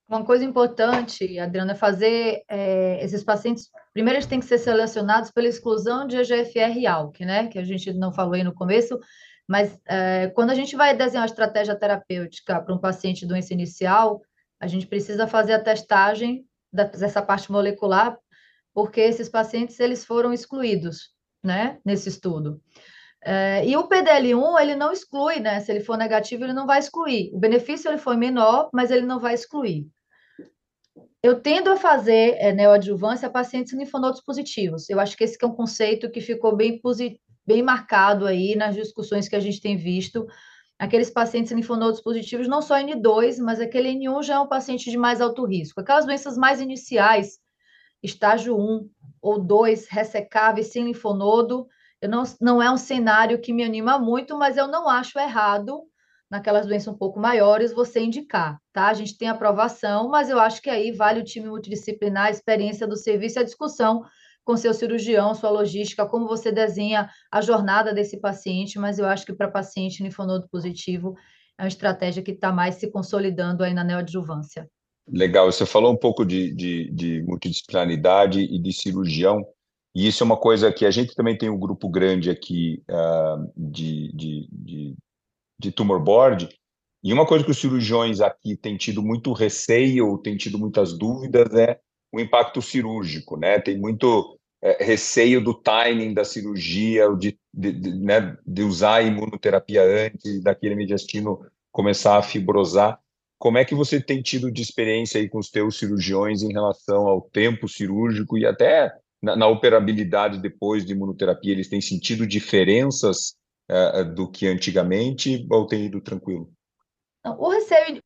Uma 0.07 0.23
coisa 0.23 0.45
importante, 0.45 1.37
Adriana, 1.37 1.73
é 1.73 1.75
fazer 1.75 2.43
é, 2.47 3.03
esses 3.03 3.23
pacientes. 3.23 3.69
Primeiro, 3.91 4.17
eles 4.17 4.27
têm 4.27 4.39
que 4.39 4.45
ser 4.45 4.57
selecionados 4.57 5.31
pela 5.31 5.47
exclusão 5.47 6.07
de 6.07 6.15
EGFR 6.15 6.77
e 6.77 6.87
ALK, 6.87 7.25
né? 7.25 7.47
Que 7.47 7.59
a 7.59 7.63
gente 7.63 7.91
não 7.93 8.13
falou 8.13 8.35
aí 8.35 8.43
no 8.43 8.53
começo, 8.53 8.97
mas 9.47 9.79
é, 9.87 10.27
quando 10.35 10.49
a 10.49 10.55
gente 10.55 10.75
vai 10.75 10.95
desenhar 10.95 11.23
uma 11.23 11.29
estratégia 11.29 11.75
terapêutica 11.75 12.61
para 12.61 12.75
um 12.75 12.79
paciente 12.79 13.21
de 13.21 13.27
doença 13.27 13.53
inicial, 13.53 14.21
a 14.59 14.67
gente 14.67 14.87
precisa 14.87 15.25
fazer 15.25 15.53
a 15.53 15.63
testagem 15.63 16.45
dessa 16.71 17.21
parte 17.21 17.51
molecular, 17.51 18.17
porque 18.73 18.99
esses 18.99 19.29
pacientes 19.29 19.79
eles 19.79 20.03
foram 20.03 20.33
excluídos, 20.33 21.13
né? 21.43 21.79
Nesse 21.85 22.09
estudo. 22.09 22.61
É, 23.23 23.67
e 23.67 23.75
o 23.75 23.87
PDL1, 23.87 24.61
ele 24.61 24.75
não 24.75 24.91
exclui, 24.91 25.39
né? 25.39 25.59
Se 25.59 25.71
ele 25.71 25.79
for 25.79 25.97
negativo, 25.97 26.43
ele 26.43 26.53
não 26.53 26.67
vai 26.67 26.79
excluir. 26.79 27.31
O 27.33 27.39
benefício 27.39 27.89
ele 27.89 27.97
foi 27.97 28.15
menor, 28.17 28.69
mas 28.73 28.91
ele 28.91 29.05
não 29.05 29.19
vai 29.19 29.33
excluir. 29.33 29.87
Eu 31.23 31.41
tendo 31.41 31.69
a 31.69 31.77
fazer 31.77 32.35
é, 32.37 32.53
neoadjuvância 32.53 33.27
a 33.27 33.31
pacientes 33.31 33.73
linfonodos 33.73 34.21
positivos. 34.21 34.89
Eu 34.89 34.99
acho 34.99 35.17
que 35.17 35.23
esse 35.23 35.37
é 35.41 35.47
um 35.47 35.55
conceito 35.55 36.11
que 36.11 36.21
ficou 36.21 36.55
bem, 36.55 36.79
bem 37.47 37.63
marcado 37.63 38.25
aí 38.25 38.55
nas 38.55 38.75
discussões 38.75 39.29
que 39.29 39.35
a 39.35 39.39
gente 39.39 39.61
tem 39.61 39.77
visto. 39.77 40.27
Aqueles 40.77 41.09
pacientes 41.09 41.51
linfonodos 41.51 42.01
positivos, 42.01 42.47
não 42.47 42.61
só 42.61 42.75
N2, 42.75 43.39
mas 43.39 43.59
aquele 43.59 43.89
N1 43.89 44.23
já 44.23 44.35
é 44.35 44.39
um 44.39 44.47
paciente 44.47 44.91
de 44.91 44.97
mais 44.97 45.21
alto 45.21 45.45
risco. 45.45 45.79
Aquelas 45.79 46.05
doenças 46.05 46.37
mais 46.37 46.59
iniciais, 46.59 47.39
estágio 48.03 48.55
1 48.55 48.87
ou 49.21 49.39
2, 49.39 49.87
ressecáveis 49.87 50.67
sem 50.67 50.83
linfonodo, 50.83 51.67
eu 51.99 52.09
não, 52.09 52.23
não 52.39 52.61
é 52.61 52.69
um 52.69 52.77
cenário 52.77 53.41
que 53.41 53.51
me 53.51 53.63
anima 53.63 53.97
muito, 53.97 54.37
mas 54.37 54.55
eu 54.55 54.67
não 54.67 54.87
acho 54.87 55.17
errado 55.17 55.81
naquelas 56.29 56.67
doenças 56.67 56.93
um 56.93 56.97
pouco 56.97 57.19
maiores, 57.19 57.73
você 57.73 58.01
indicar, 58.01 58.59
tá? 58.73 58.87
A 58.87 58.93
gente 58.93 59.17
tem 59.17 59.29
aprovação, 59.29 60.09
mas 60.09 60.29
eu 60.29 60.39
acho 60.39 60.61
que 60.61 60.69
aí 60.69 60.91
vale 60.91 61.21
o 61.21 61.23
time 61.23 61.47
multidisciplinar, 61.47 62.25
a 62.25 62.31
experiência 62.31 62.85
do 62.85 62.97
serviço 62.97 63.39
e 63.39 63.41
a 63.41 63.45
discussão 63.45 64.03
com 64.47 64.55
seu 64.55 64.73
cirurgião, 64.73 65.35
sua 65.35 65.49
logística, 65.49 66.05
como 66.05 66.25
você 66.25 66.53
desenha 66.53 67.09
a 67.29 67.41
jornada 67.41 67.93
desse 67.93 68.17
paciente, 68.17 68.79
mas 68.79 68.97
eu 68.97 69.05
acho 69.05 69.25
que 69.25 69.33
para 69.33 69.51
paciente 69.51 70.01
linfonodo 70.01 70.47
positivo 70.47 71.13
é 71.59 71.63
uma 71.63 71.67
estratégia 71.67 72.23
que 72.23 72.31
está 72.31 72.49
mais 72.49 72.75
se 72.75 72.89
consolidando 72.89 73.61
aí 73.61 73.73
na 73.73 73.83
neoadjuvância. 73.83 74.65
Legal, 75.05 75.51
você 75.51 75.65
falou 75.65 75.91
um 75.91 75.97
pouco 75.97 76.23
de, 76.25 76.55
de, 76.55 76.89
de 76.91 77.23
multidisciplinaridade 77.23 78.39
e 78.39 78.57
de 78.57 78.71
cirurgião, 78.71 79.45
e 79.93 80.07
isso 80.07 80.23
é 80.23 80.25
uma 80.25 80.37
coisa 80.37 80.71
que 80.71 80.85
a 80.85 80.91
gente 80.91 81.13
também 81.13 81.37
tem 81.37 81.49
um 81.49 81.59
grupo 81.59 81.89
grande 81.89 82.29
aqui 82.29 82.81
uh, 82.89 83.51
de, 83.57 84.13
de, 84.13 84.47
de 84.49 84.95
de 85.59 85.71
tumor 85.71 85.99
board, 85.99 86.47
E 87.03 87.13
uma 87.13 87.25
coisa 87.25 87.43
que 87.43 87.51
os 87.51 87.57
cirurgiões 87.57 88.21
aqui 88.21 88.55
têm 88.55 88.77
tido 88.77 89.01
muito 89.01 89.33
receio, 89.33 90.07
ou 90.07 90.17
têm 90.17 90.37
tido 90.37 90.57
muitas 90.57 90.97
dúvidas, 90.97 91.53
é 91.53 91.79
o 92.13 92.19
impacto 92.19 92.61
cirúrgico, 92.61 93.37
né? 93.37 93.59
Tem 93.59 93.77
muito 93.77 94.36
é, 94.61 94.83
receio 94.83 95.43
do 95.43 95.53
timing 95.53 96.13
da 96.13 96.23
cirurgia, 96.23 97.07
de, 97.15 97.37
de, 97.53 97.71
de, 97.71 97.95
né, 97.95 98.37
de 98.45 98.63
usar 98.63 98.95
a 98.95 99.01
imunoterapia 99.03 99.83
antes 99.83 100.41
daquele 100.41 100.75
mediastino 100.75 101.39
começar 101.71 102.17
a 102.17 102.23
fibrosar. 102.23 102.99
Como 103.37 103.57
é 103.57 103.65
que 103.65 103.75
você 103.75 104.01
tem 104.01 104.21
tido 104.21 104.51
de 104.51 104.63
experiência 104.63 105.21
aí 105.21 105.29
com 105.29 105.37
os 105.37 105.49
teus 105.49 105.77
cirurgiões 105.77 106.41
em 106.41 106.51
relação 106.51 107.07
ao 107.07 107.21
tempo 107.21 107.67
cirúrgico 107.67 108.37
e 108.37 108.45
até 108.45 108.91
na, 109.21 109.35
na 109.35 109.47
operabilidade 109.47 110.39
depois 110.39 110.83
de 110.83 110.93
imunoterapia? 110.93 111.51
Eles 111.51 111.69
têm 111.69 111.79
sentido 111.79 112.25
diferenças 112.25 113.35
uh, 113.69 114.03
do 114.15 114.29
que 114.29 114.47
antigamente 114.47 115.45
ou 115.51 115.67
tem 115.67 115.85
ido 115.85 116.01
tranquilo? 116.01 116.51
O 117.37 117.49
receio 117.49 118.01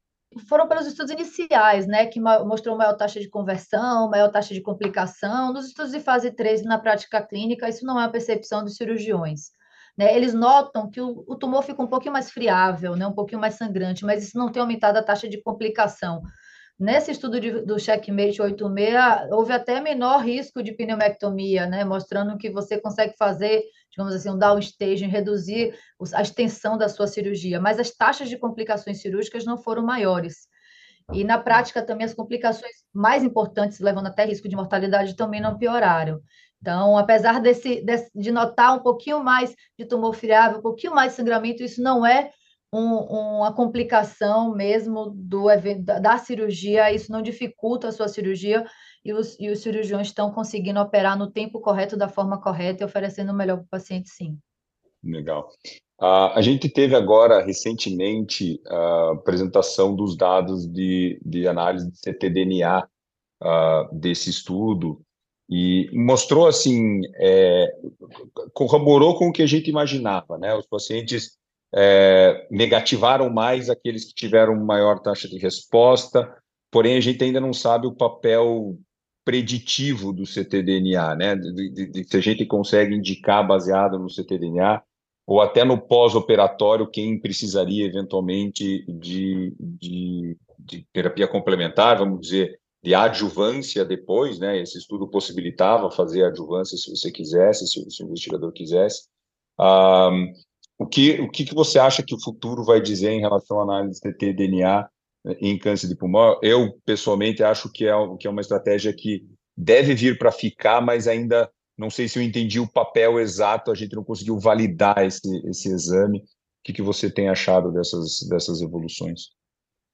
foram 0.47 0.67
pelos 0.67 0.88
estudos 0.88 1.11
iniciais, 1.11 1.85
né, 1.85 2.05
que 2.05 2.19
mostrou 2.19 2.77
maior 2.77 2.93
taxa 2.93 3.19
de 3.19 3.29
conversão, 3.29 4.09
maior 4.09 4.29
taxa 4.29 4.53
de 4.53 4.61
complicação. 4.61 5.51
Nos 5.51 5.67
estudos 5.67 5.91
de 5.91 6.00
fase 6.00 6.31
3, 6.31 6.63
na 6.63 6.79
prática 6.79 7.21
clínica, 7.21 7.67
isso 7.67 7.85
não 7.85 8.00
é 8.00 8.03
uma 8.03 8.11
percepção 8.11 8.63
dos 8.63 8.75
cirurgiões. 8.75 9.51
Né? 9.97 10.15
Eles 10.15 10.33
notam 10.33 10.89
que 10.89 11.01
o, 11.01 11.23
o, 11.27 11.35
tumor 11.35 11.63
fica 11.63 11.81
um 11.81 11.88
pouquinho 11.88 12.13
mais 12.13 12.31
friável, 12.31 12.95
né, 12.95 13.05
um 13.05 13.13
pouquinho 13.13 13.41
mais 13.41 13.55
sangrante, 13.55 14.05
mas 14.05 14.23
isso 14.23 14.38
não 14.38 14.50
tem 14.50 14.61
aumentado 14.61 14.97
a 14.97 15.03
taxa 15.03 15.27
de 15.27 15.41
complicação. 15.41 16.21
Nesse 16.81 17.11
estudo 17.11 17.39
de, 17.39 17.61
do 17.61 17.77
Checkmate 17.77 18.41
86, 18.41 19.31
houve 19.31 19.53
até 19.53 19.79
menor 19.79 20.25
risco 20.25 20.63
de 20.63 20.71
pneumectomia, 20.71 21.67
né, 21.67 21.85
mostrando 21.85 22.35
que 22.39 22.50
você 22.50 22.81
consegue 22.81 23.15
fazer, 23.15 23.61
digamos 23.91 24.15
assim, 24.15 24.31
um 24.31 24.38
downstaging, 24.38 25.05
reduzir 25.05 25.75
a 26.11 26.23
extensão 26.23 26.79
da 26.79 26.89
sua 26.89 27.05
cirurgia, 27.05 27.61
mas 27.61 27.77
as 27.77 27.91
taxas 27.91 28.29
de 28.29 28.38
complicações 28.39 29.00
cirúrgicas 29.00 29.45
não 29.45 29.59
foram 29.59 29.83
maiores. 29.83 30.47
E 31.13 31.23
na 31.23 31.38
prática 31.38 31.85
também 31.85 32.03
as 32.03 32.15
complicações 32.15 32.73
mais 32.91 33.23
importantes, 33.23 33.79
levando 33.79 34.07
até 34.07 34.25
risco 34.25 34.50
de 34.50 34.55
mortalidade, 34.55 35.15
também 35.15 35.39
não 35.39 35.59
pioraram. 35.59 36.19
Então, 36.59 36.97
apesar 36.97 37.39
desse, 37.39 37.81
desse, 37.81 38.09
de 38.15 38.31
notar 38.31 38.75
um 38.75 38.81
pouquinho 38.81 39.23
mais 39.23 39.53
de 39.77 39.85
tumor 39.85 40.15
friável, 40.15 40.57
um 40.57 40.63
pouquinho 40.63 40.95
mais 40.95 41.11
de 41.11 41.17
sangramento, 41.17 41.61
isso 41.61 41.79
não 41.79 42.03
é 42.03 42.31
um, 42.73 42.95
uma 43.37 43.53
complicação 43.53 44.55
mesmo 44.55 45.11
do 45.13 45.45
da, 46.01 46.17
cirurgia, 46.17 46.91
isso 46.91 47.11
não 47.11 47.21
dificulta 47.21 47.89
a 47.89 47.91
sua 47.91 48.07
cirurgia 48.07 48.65
e 49.03 49.13
os, 49.13 49.37
e 49.39 49.49
os 49.49 49.59
cirurgiões 49.59 50.07
estão 50.07 50.31
conseguindo 50.31 50.79
operar 50.79 51.17
no 51.17 51.29
tempo 51.29 51.59
correto, 51.59 51.97
da 51.97 52.07
forma 52.07 52.39
correta 52.39 52.83
e 52.83 52.85
oferecendo 52.85 53.31
o 53.31 53.35
melhor 53.35 53.57
para 53.57 53.65
o 53.65 53.69
paciente, 53.69 54.09
sim. 54.09 54.37
Legal. 55.03 55.49
Uh, 55.99 56.33
a 56.33 56.41
gente 56.41 56.69
teve 56.69 56.95
agora, 56.95 57.43
recentemente, 57.43 58.61
a 58.67 59.11
apresentação 59.11 59.95
dos 59.95 60.15
dados 60.15 60.65
de, 60.67 61.19
de 61.25 61.47
análise 61.47 61.91
de 61.91 61.97
ctDNA 61.97 62.87
uh, 63.41 63.99
desse 63.99 64.29
estudo, 64.29 65.01
e 65.53 65.89
mostrou, 65.91 66.47
assim, 66.47 67.01
é, 67.15 67.67
corroborou 68.53 69.17
com 69.17 69.27
o 69.27 69.33
que 69.33 69.41
a 69.41 69.45
gente 69.45 69.69
imaginava, 69.69 70.37
né? 70.37 70.55
Os 70.55 70.65
pacientes 70.65 71.37
é, 71.73 72.47
negativaram 72.51 73.29
mais 73.29 73.69
aqueles 73.69 74.05
que 74.05 74.13
tiveram 74.13 74.55
maior 74.63 74.99
taxa 74.99 75.27
de 75.27 75.37
resposta, 75.37 76.33
porém 76.69 76.97
a 76.97 77.01
gente 77.01 77.23
ainda 77.23 77.39
não 77.39 77.53
sabe 77.53 77.87
o 77.87 77.95
papel 77.95 78.77
preditivo 79.23 80.11
do 80.11 80.25
ctDNA, 80.25 81.15
né? 81.15 81.35
De, 81.35 81.69
de, 81.69 81.87
de, 81.87 82.03
se 82.03 82.17
a 82.17 82.21
gente 82.21 82.45
consegue 82.45 82.95
indicar 82.95 83.45
baseado 83.45 83.99
no 83.99 84.07
ctDNA 84.07 84.81
ou 85.25 85.39
até 85.39 85.63
no 85.63 85.79
pós-operatório 85.79 86.89
quem 86.89 87.19
precisaria 87.19 87.85
eventualmente 87.85 88.83
de, 88.87 89.55
de, 89.59 90.37
de 90.59 90.87
terapia 90.91 91.27
complementar, 91.27 91.99
vamos 91.99 92.21
dizer, 92.21 92.59
de 92.83 92.95
adjuvância 92.95 93.85
depois, 93.85 94.39
né? 94.39 94.59
Esse 94.59 94.79
estudo 94.79 95.07
possibilitava 95.07 95.91
fazer 95.91 96.25
adjuvância 96.25 96.77
se 96.77 96.89
você 96.89 97.11
quisesse, 97.11 97.67
se, 97.67 97.89
se 97.91 98.03
o 98.03 98.07
investigador 98.07 98.51
quisesse. 98.51 99.07
Um, 99.59 100.33
o 100.81 100.88
que, 100.88 101.21
o 101.21 101.29
que, 101.29 101.45
que 101.45 101.53
você 101.53 101.77
acha 101.77 102.01
que 102.01 102.15
o 102.15 102.19
futuro 102.19 102.63
vai 102.63 102.81
dizer 102.81 103.11
em 103.11 103.19
relação 103.19 103.59
à 103.59 103.63
análise 103.63 104.01
de 104.01 104.11
ctDNA 104.11 104.89
em 105.39 105.55
câncer 105.55 105.88
de 105.88 105.95
pulmão? 105.95 106.39
Eu, 106.41 106.75
pessoalmente, 106.83 107.43
acho 107.43 107.71
que 107.71 107.85
é, 107.85 107.93
que 108.19 108.25
é 108.25 108.29
uma 108.31 108.41
estratégia 108.41 108.91
que 108.91 109.23
deve 109.55 109.93
vir 109.93 110.17
para 110.17 110.31
ficar, 110.31 110.81
mas 110.81 111.07
ainda 111.07 111.47
não 111.77 111.91
sei 111.91 112.07
se 112.07 112.17
eu 112.17 112.23
entendi 112.23 112.59
o 112.59 112.71
papel 112.71 113.19
exato, 113.19 113.69
a 113.71 113.75
gente 113.75 113.95
não 113.95 114.03
conseguiu 114.03 114.39
validar 114.39 115.05
esse, 115.05 115.29
esse 115.47 115.69
exame. 115.69 116.17
O 116.17 116.23
que, 116.63 116.73
que 116.73 116.81
você 116.81 117.11
tem 117.11 117.29
achado 117.29 117.71
dessas, 117.71 118.27
dessas 118.27 118.61
evoluções? 118.61 119.29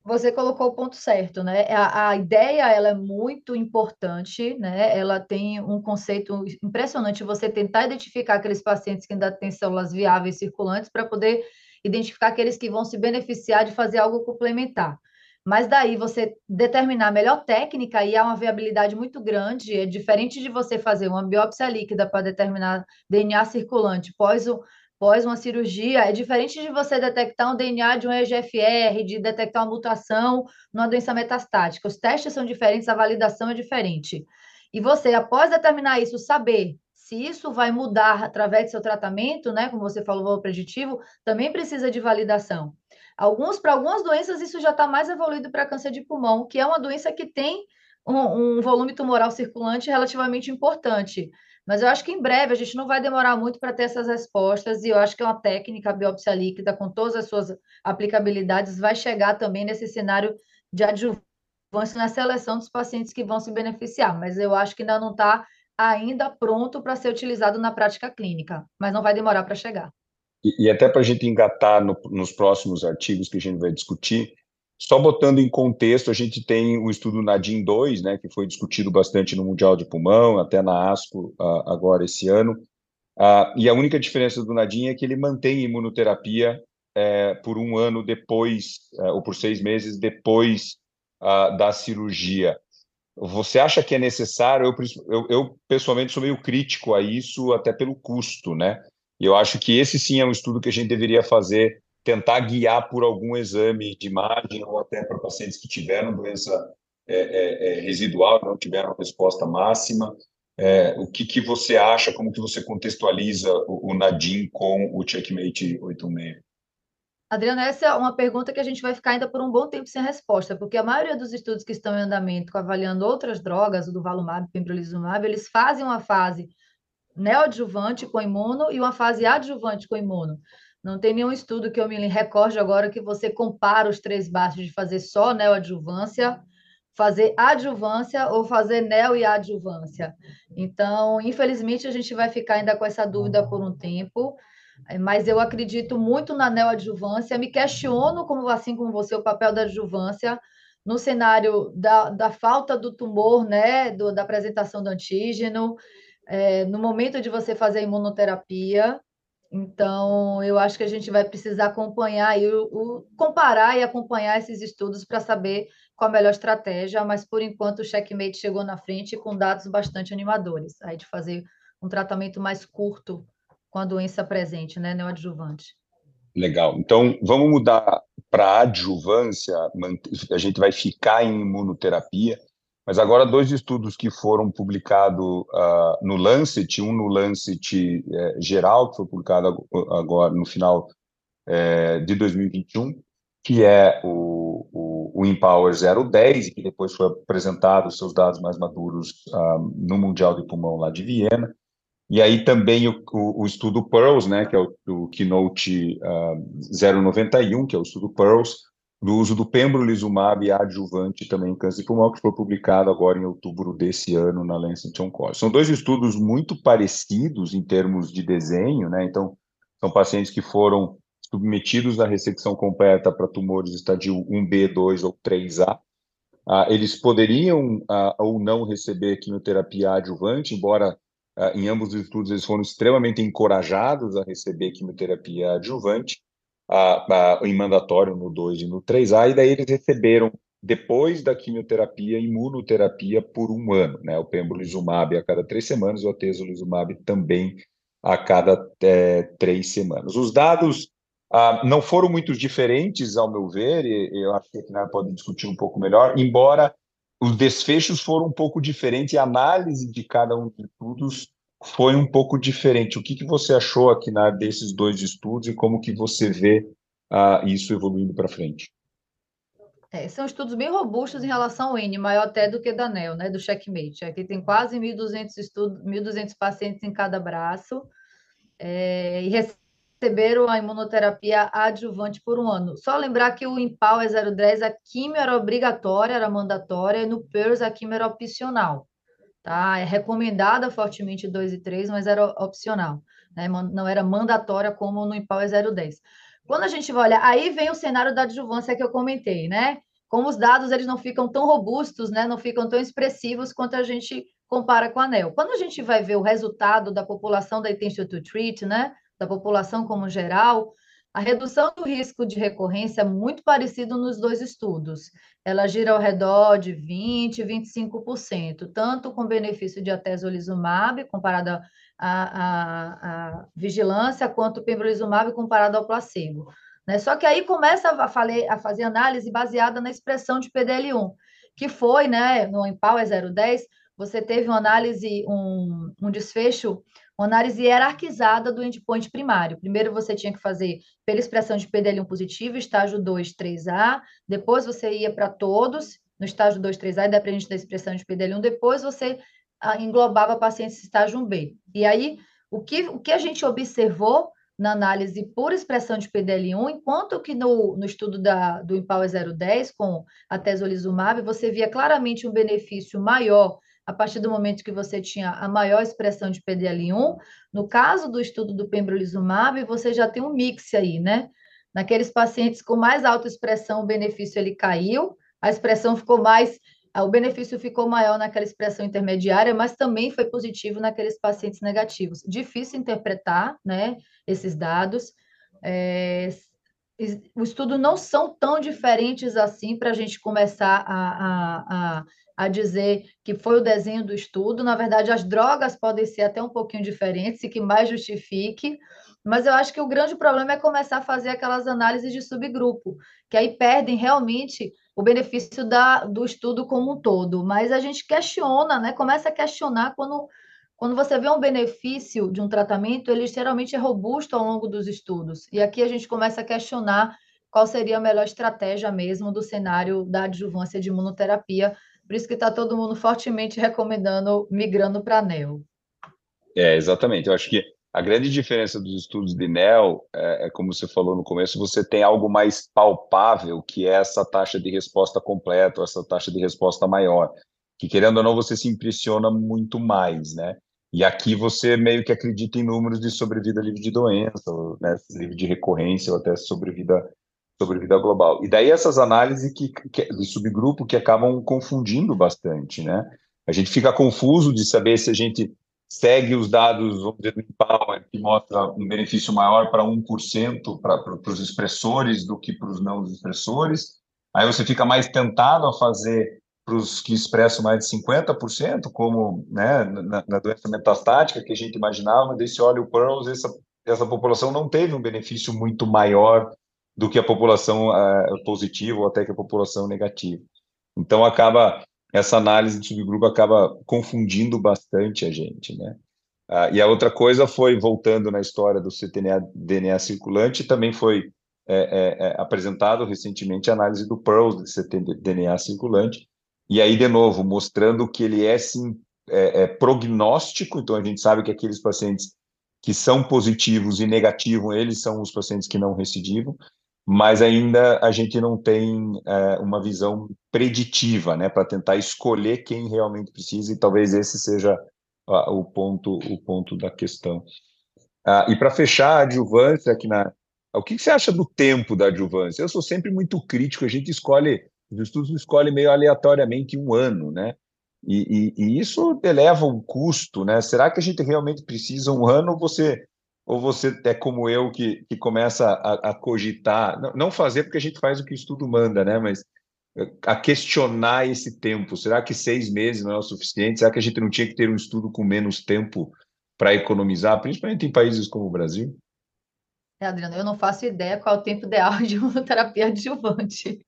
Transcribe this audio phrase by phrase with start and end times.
[0.08, 1.66] Você colocou o ponto certo, né?
[1.70, 4.98] A, a, ideia ela é muito importante, né?
[4.98, 7.26] Ela tem um conceito impressionante.
[7.26, 11.44] Você tentar identificar aqueles pacientes que ainda têm células viáveis circulantes para poder
[11.84, 14.98] identificar aqueles que vão se beneficiar de fazer algo complementar.
[15.46, 20.42] Mas daí você determinar a melhor técnica e há uma viabilidade muito grande, é diferente
[20.42, 24.64] de você fazer uma biópsia líquida para determinar DNA circulante pós o,
[25.00, 29.64] pós uma cirurgia, é diferente de você detectar um DNA de um EGFR, de detectar
[29.64, 31.88] uma mutação numa doença metastática.
[31.88, 34.26] Os testes são diferentes, a validação é diferente.
[34.74, 39.70] E você, após determinar isso, saber se isso vai mudar através do seu tratamento, né,
[39.70, 42.74] como você falou, o preditivo, também precisa de validação.
[43.18, 46.66] Alguns, para algumas doenças, isso já está mais evoluído para câncer de pulmão, que é
[46.66, 47.66] uma doença que tem
[48.06, 51.32] um, um volume tumoral circulante relativamente importante.
[51.68, 54.08] Mas eu acho que em breve a gente não vai demorar muito para ter essas
[54.08, 58.96] respostas, e eu acho que uma técnica, biópsia líquida, com todas as suas aplicabilidades, vai
[58.96, 60.34] chegar também nesse cenário
[60.72, 64.18] de adjuvância na seleção dos pacientes que vão se beneficiar.
[64.18, 65.46] Mas eu acho que ainda não está
[65.78, 69.92] ainda pronto para ser utilizado na prática clínica, mas não vai demorar para chegar.
[70.44, 73.72] E, e até para a gente engatar no, nos próximos artigos que a gente vai
[73.72, 74.34] discutir,
[74.80, 78.92] só botando em contexto, a gente tem o estudo NADIM 2, né, que foi discutido
[78.92, 82.54] bastante no Mundial de Pulmão, até na ASCO uh, agora esse ano.
[83.18, 86.62] Uh, e a única diferença do NADIM é que ele mantém imunoterapia
[86.96, 90.78] uh, por um ano depois, eh, ou por seis meses depois
[91.58, 92.56] da cirurgia.
[93.16, 94.68] Você acha que é necessário?
[94.68, 94.76] Eu,
[95.08, 98.80] eu, eu, pessoalmente sou meio crítico a isso, até pelo custo, né?
[99.20, 102.40] E eu acho que esse sim é um estudo que a gente deveria fazer tentar
[102.40, 106.74] guiar por algum exame de imagem ou até para pacientes que tiveram doença
[107.06, 110.16] é, é, é residual, não tiveram resposta máxima.
[110.58, 115.06] É, o que, que você acha, como que você contextualiza o, o Nadim com o
[115.06, 116.42] Checkmate 86?
[117.30, 119.90] Adriana, essa é uma pergunta que a gente vai ficar ainda por um bom tempo
[119.90, 123.92] sem resposta, porque a maioria dos estudos que estão em andamento avaliando outras drogas, o
[123.92, 126.48] do Valumab, Pembrolizumab, eles fazem uma fase
[127.18, 130.40] neoadjuvante com imuno e uma fase adjuvante com imuno.
[130.88, 134.64] Não tem nenhum estudo que eu me recorde agora que você compara os três baixos
[134.64, 136.40] de fazer só neoadjuvância,
[136.96, 140.16] fazer adjuvância ou fazer neo e adjuvância.
[140.56, 144.38] Então, infelizmente, a gente vai ficar ainda com essa dúvida por um tempo,
[144.98, 149.64] mas eu acredito muito na neoadjuvância, me questiono, como assim como você, o papel da
[149.64, 150.40] adjuvância
[150.86, 155.76] no cenário da, da falta do tumor, né, do, da apresentação do antígeno,
[156.26, 159.02] é, no momento de você fazer a imunoterapia.
[159.52, 164.62] Então, eu acho que a gente vai precisar acompanhar e o, comparar e acompanhar esses
[164.62, 169.18] estudos para saber qual a melhor estratégia, mas por enquanto o checkmate chegou na frente
[169.18, 171.44] com dados bastante animadores, aí de fazer
[171.82, 173.26] um tratamento mais curto
[173.70, 175.76] com a doença presente, né, neoadjuvante.
[176.36, 176.78] Legal.
[176.78, 179.56] Então, vamos mudar para adjuvância,
[180.32, 182.38] a gente vai ficar em imunoterapia,
[182.88, 188.90] mas agora dois estudos que foram publicados uh, no Lancet, um no Lancet eh, geral,
[188.90, 190.88] que foi publicado agora no final
[191.46, 192.98] eh, de 2021,
[193.44, 198.58] que é o, o, o Empower 010, e que depois foi apresentado seus dados mais
[198.58, 201.54] maduros uh, no Mundial de Pulmão lá de Viena,
[202.10, 207.02] e aí também o, o, o estudo PEARLS, né, que é o, o Keynote uh,
[207.02, 208.68] 091, que é o estudo PEARLS,
[209.02, 213.26] do uso do pembrolizumab adjuvante também em câncer de pulmão, que foi publicado agora em
[213.26, 215.38] outubro desse ano na Lancet Oncology.
[215.38, 219.06] São dois estudos muito parecidos em termos de desenho, né?
[219.06, 219.38] Então,
[219.80, 220.98] são pacientes que foram
[221.30, 225.80] submetidos à ressecção completa para tumores estadio 1B, 2 ou 3A.
[226.50, 230.98] Ah, eles poderiam ah, ou não receber quimioterapia adjuvante, embora
[231.36, 236.20] ah, em ambos os estudos eles foram extremamente encorajados a receber quimioterapia adjuvante
[236.68, 240.32] a, a, em mandatório no 2 e no 3A, e daí eles receberam,
[240.62, 244.18] depois da quimioterapia, imunoterapia por um ano, né?
[244.18, 247.56] O pembrolizumab a cada três semanas, o atezolizumab também
[248.04, 250.16] a cada é, três semanas.
[250.16, 250.90] Os dados
[251.32, 255.48] ah, não foram muito diferentes, ao meu ver, e eu acho que a pode discutir
[255.48, 256.74] um pouco melhor, embora
[257.22, 261.37] os desfechos foram um pouco diferentes, e a análise de cada um dos estudos
[261.68, 262.98] foi um pouco diferente.
[262.98, 266.70] O que, que você achou aqui na, desses dois estudos e como que você vê
[267.12, 268.72] uh, isso evoluindo para frente?
[269.92, 273.16] É, são estudos bem robustos em relação ao N, maior até do que da NEL,
[273.16, 274.04] né, do Checkmate.
[274.04, 277.84] Aqui tem quase 1.200 estudos, 1.200 pacientes em cada braço,
[278.60, 282.76] é, e receberam a imunoterapia adjuvante por um ano.
[282.78, 287.62] Só lembrar que o Empower 010, a quimio era obrigatória, era mandatória, e no PERS
[287.62, 288.87] a quimio era opcional
[289.48, 289.80] tá?
[289.80, 293.02] É recomendada fortemente 2 e 3, mas era opcional,
[293.34, 293.48] né?
[293.48, 296.02] Não era mandatória como no Empower 010.
[296.46, 299.78] Quando a gente vai olhar, aí vem o cenário da adjuvância que eu comentei, né?
[300.10, 302.28] Como os dados eles não ficam tão robustos, né?
[302.28, 305.32] Não ficam tão expressivos quanto a gente compara com a ANEL.
[305.32, 308.94] Quando a gente vai ver o resultado da população da intention to treat, né?
[309.18, 310.74] Da população como geral,
[311.18, 315.10] a redução do risco de recorrência é muito parecido nos dois estudos.
[315.44, 321.60] Ela gira ao redor de 20%, 25%, tanto com benefício de atezolizumab, comparado
[321.98, 326.54] à, vigilância, quanto pembrolizumab comparado ao placebo.
[326.88, 327.00] Né?
[327.00, 328.06] Só que aí começa a,
[328.54, 331.14] a fazer análise baseada na expressão de PDL1,
[331.56, 333.64] que foi, né, no Empower 010,
[333.98, 336.84] você teve uma análise, um, um desfecho
[337.18, 339.58] uma análise hierarquizada do endpoint primário.
[339.58, 344.92] Primeiro você tinha que fazer pela expressão de PDL1 positivo, estágio 2, 3A, depois você
[344.92, 349.20] ia para todos, no estágio 2, 3A, independente da expressão de PDL1, depois você
[349.60, 351.56] ah, englobava pacientes estágio 1B.
[351.74, 352.20] E aí,
[352.52, 357.36] o que, o que a gente observou na análise por expressão de PDL1, enquanto que
[357.36, 363.00] no, no estudo da, do Empower 010, com a tesolizumab, você via claramente um benefício
[363.00, 367.18] maior a partir do momento que você tinha a maior expressão de PDL1.
[367.54, 371.30] No caso do estudo do pembrolizumab, você já tem um mix aí, né?
[371.74, 376.60] Naqueles pacientes com mais alta expressão, o benefício ele caiu, a expressão ficou mais,
[376.94, 382.22] o benefício ficou maior naquela expressão intermediária, mas também foi positivo naqueles pacientes negativos.
[382.28, 383.96] Difícil interpretar, né,
[384.28, 385.14] esses dados.
[385.64, 386.30] É,
[387.34, 392.06] o estudo não são tão diferentes assim para a gente começar a, a, a
[392.38, 394.64] a dizer que foi o desenho do estudo.
[394.64, 398.78] Na verdade, as drogas podem ser até um pouquinho diferentes e que mais justifique,
[399.26, 402.96] mas eu acho que o grande problema é começar a fazer aquelas análises de subgrupo,
[403.28, 407.44] que aí perdem realmente o benefício da, do estudo como um todo.
[407.44, 408.94] Mas a gente questiona, né?
[408.94, 410.28] Começa a questionar quando,
[410.76, 414.88] quando você vê um benefício de um tratamento, ele geralmente é robusto ao longo dos
[414.88, 415.48] estudos.
[415.52, 417.18] E aqui a gente começa a questionar
[417.50, 421.76] qual seria a melhor estratégia mesmo do cenário da adjuvância de imunoterapia
[422.08, 425.62] por isso que está todo mundo fortemente recomendando migrando para NEL.
[426.56, 427.28] É, exatamente.
[427.28, 427.62] Eu acho que
[427.94, 431.88] a grande diferença dos estudos de NEL é, é, como você falou no começo, você
[431.88, 436.88] tem algo mais palpável, que é essa taxa de resposta completa, essa taxa de resposta
[436.88, 437.32] maior,
[437.78, 440.58] que querendo ou não, você se impressiona muito mais, né?
[440.94, 445.36] E aqui você meio que acredita em números de sobrevida livre de doença, né, livre
[445.36, 447.08] de recorrência ou até sobrevida
[447.62, 448.44] sobrevida global.
[448.44, 453.04] E daí essas análises que, que, de subgrupo que acabam confundindo bastante, né?
[453.48, 455.52] A gente fica confuso de saber se a gente
[455.90, 461.32] segue os dados, vamos dizer, do Empower, que mostra um benefício maior para 1% para
[461.32, 463.98] os expressores do que para os não expressores.
[464.36, 469.48] Aí você fica mais tentado a fazer para os que expressam mais de 50%, como
[469.50, 473.50] né, na, na, doença metastática que a gente imaginava, mas desse óleo Pearls, essa,
[473.86, 476.52] essa população não teve um benefício muito maior
[476.98, 480.42] do que a população uh, positiva ou até que a população negativa.
[480.98, 481.84] Então, acaba
[482.14, 485.96] essa análise de subgrupo acaba confundindo bastante a gente, né?
[486.50, 491.32] Uh, e a outra coisa foi, voltando na história do ctDNA DNA circulante, também foi
[491.68, 496.26] é, é, é, apresentado recentemente a análise do Pearls de ctDNA circulante,
[496.70, 498.98] e aí, de novo, mostrando que ele é, sim,
[499.30, 502.34] é, é prognóstico, então a gente sabe que aqueles pacientes
[502.82, 506.56] que são positivos e negativos, eles são os pacientes que não recidivam,
[507.10, 512.90] mas ainda a gente não tem é, uma visão preditiva, né, para tentar escolher quem
[512.90, 514.78] realmente precisa, e talvez esse seja
[515.26, 517.38] o ponto o ponto da questão.
[518.28, 520.32] Uh, e para fechar a adjuvância aqui na,
[520.74, 522.62] o que você acha do tempo da adjuvância?
[522.62, 527.32] Eu sou sempre muito crítico, a gente escolhe, os estudos escolhem meio aleatoriamente um ano,
[527.32, 527.56] né?
[528.06, 530.62] E, e, e, isso eleva o custo, né?
[530.62, 533.06] Será que a gente realmente precisa um ano você
[533.48, 537.78] ou você é como eu que, que começa a, a cogitar, não, não, fazer porque
[537.78, 539.18] a gente faz o que o estudo manda, né?
[539.18, 539.42] Mas
[539.98, 541.96] eh, a questionar esse tempo.
[541.96, 543.80] Será que seis meses não é o suficiente?
[543.80, 546.12] Será que a gente não tinha que ter um estudo com menos tempo
[546.58, 548.98] para economizar, principalmente em países como o Brasil?
[550.02, 553.80] É, Adriano, eu não faço ideia qual é o tempo ideal de uma terapia adjuvante.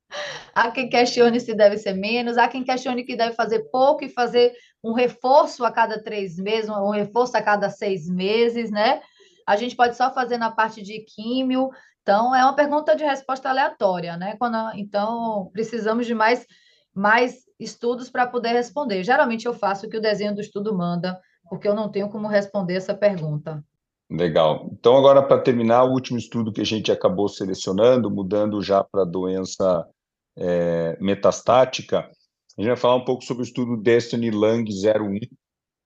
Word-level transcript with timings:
Há 0.55 0.71
quem 0.71 0.87
questione 0.87 1.37
se 1.41 1.53
deve 1.53 1.77
ser 1.77 1.93
menos, 1.93 2.37
há 2.37 2.47
quem 2.47 2.63
questione 2.63 3.03
que 3.03 3.17
deve 3.17 3.35
fazer 3.35 3.69
pouco 3.69 4.05
e 4.05 4.09
fazer 4.09 4.53
um 4.81 4.93
reforço 4.93 5.65
a 5.65 5.71
cada 5.71 6.01
três 6.01 6.37
meses, 6.37 6.69
um 6.69 6.91
reforço 6.91 7.35
a 7.35 7.41
cada 7.41 7.69
seis 7.69 8.09
meses, 8.09 8.71
né? 8.71 9.01
A 9.49 9.55
gente 9.55 9.75
pode 9.75 9.97
só 9.97 10.13
fazer 10.13 10.37
na 10.37 10.51
parte 10.51 10.79
de 10.83 10.99
químio. 10.99 11.71
Então, 12.03 12.35
é 12.35 12.43
uma 12.43 12.53
pergunta 12.53 12.95
de 12.95 13.03
resposta 13.03 13.49
aleatória, 13.49 14.15
né? 14.15 14.35
Quando, 14.37 14.55
então, 14.75 15.49
precisamos 15.51 16.05
de 16.05 16.13
mais, 16.13 16.45
mais 16.93 17.39
estudos 17.59 18.11
para 18.11 18.27
poder 18.27 18.49
responder. 18.49 19.03
Geralmente 19.03 19.47
eu 19.47 19.53
faço 19.55 19.87
o 19.87 19.89
que 19.89 19.97
o 19.97 20.01
desenho 20.01 20.35
do 20.35 20.39
estudo 20.39 20.77
manda, 20.77 21.19
porque 21.49 21.67
eu 21.67 21.73
não 21.73 21.89
tenho 21.89 22.09
como 22.09 22.27
responder 22.27 22.75
essa 22.75 22.93
pergunta. 22.93 23.65
Legal. 24.07 24.69
Então, 24.71 24.95
agora, 24.95 25.23
para 25.23 25.41
terminar, 25.41 25.83
o 25.83 25.93
último 25.93 26.19
estudo 26.19 26.53
que 26.53 26.61
a 26.61 26.65
gente 26.65 26.91
acabou 26.91 27.27
selecionando, 27.27 28.11
mudando 28.11 28.61
já 28.61 28.83
para 28.83 29.03
doença 29.03 29.83
é, 30.37 30.95
metastática, 31.01 32.01
a 32.55 32.61
gente 32.61 32.67
vai 32.67 32.77
falar 32.77 32.97
um 32.97 33.05
pouco 33.05 33.23
sobre 33.23 33.41
o 33.41 33.47
estudo 33.47 33.75
Destiny 33.75 34.29
Lung 34.29 34.63
01, 34.69 35.19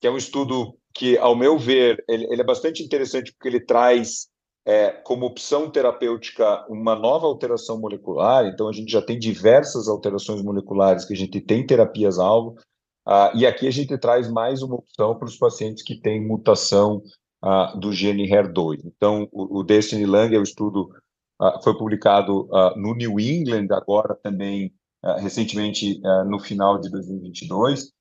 que 0.01 0.07
é 0.07 0.11
um 0.11 0.17
estudo 0.17 0.77
que, 0.93 1.17
ao 1.17 1.35
meu 1.35 1.57
ver, 1.57 2.03
ele, 2.07 2.25
ele 2.31 2.41
é 2.41 2.45
bastante 2.45 2.83
interessante 2.83 3.31
porque 3.33 3.47
ele 3.47 3.59
traz 3.59 4.27
é, 4.65 4.91
como 4.91 5.25
opção 5.25 5.69
terapêutica 5.69 6.65
uma 6.69 6.95
nova 6.95 7.25
alteração 7.25 7.79
molecular. 7.79 8.45
Então, 8.45 8.67
a 8.67 8.71
gente 8.71 8.91
já 8.91 9.01
tem 9.01 9.19
diversas 9.19 9.87
alterações 9.87 10.41
moleculares 10.41 11.05
que 11.05 11.13
a 11.13 11.17
gente 11.17 11.41
tem 11.41 11.65
terapias-alvo. 11.65 12.55
Ah, 13.05 13.31
e 13.35 13.45
aqui 13.45 13.67
a 13.67 13.71
gente 13.71 13.97
traz 13.97 14.29
mais 14.29 14.61
uma 14.61 14.75
opção 14.75 15.17
para 15.17 15.27
os 15.27 15.37
pacientes 15.37 15.83
que 15.83 15.99
têm 15.99 16.25
mutação 16.25 17.01
ah, 17.41 17.75
do 17.75 17.91
gene 17.91 18.29
HER2. 18.29 18.79
Então, 18.85 19.27
o, 19.31 19.59
o 19.59 19.63
Destiny 19.63 20.05
Lang 20.05 20.33
é 20.33 20.39
o 20.39 20.43
estudo, 20.43 20.89
ah, 21.41 21.59
foi 21.61 21.77
publicado 21.77 22.47
ah, 22.53 22.73
no 22.77 22.95
New 22.95 23.19
England, 23.19 23.67
agora 23.71 24.15
também, 24.15 24.73
ah, 25.03 25.19
recentemente, 25.19 25.99
no 26.27 26.39
final 26.39 26.79
de 26.79 26.89
2022. 26.89 27.91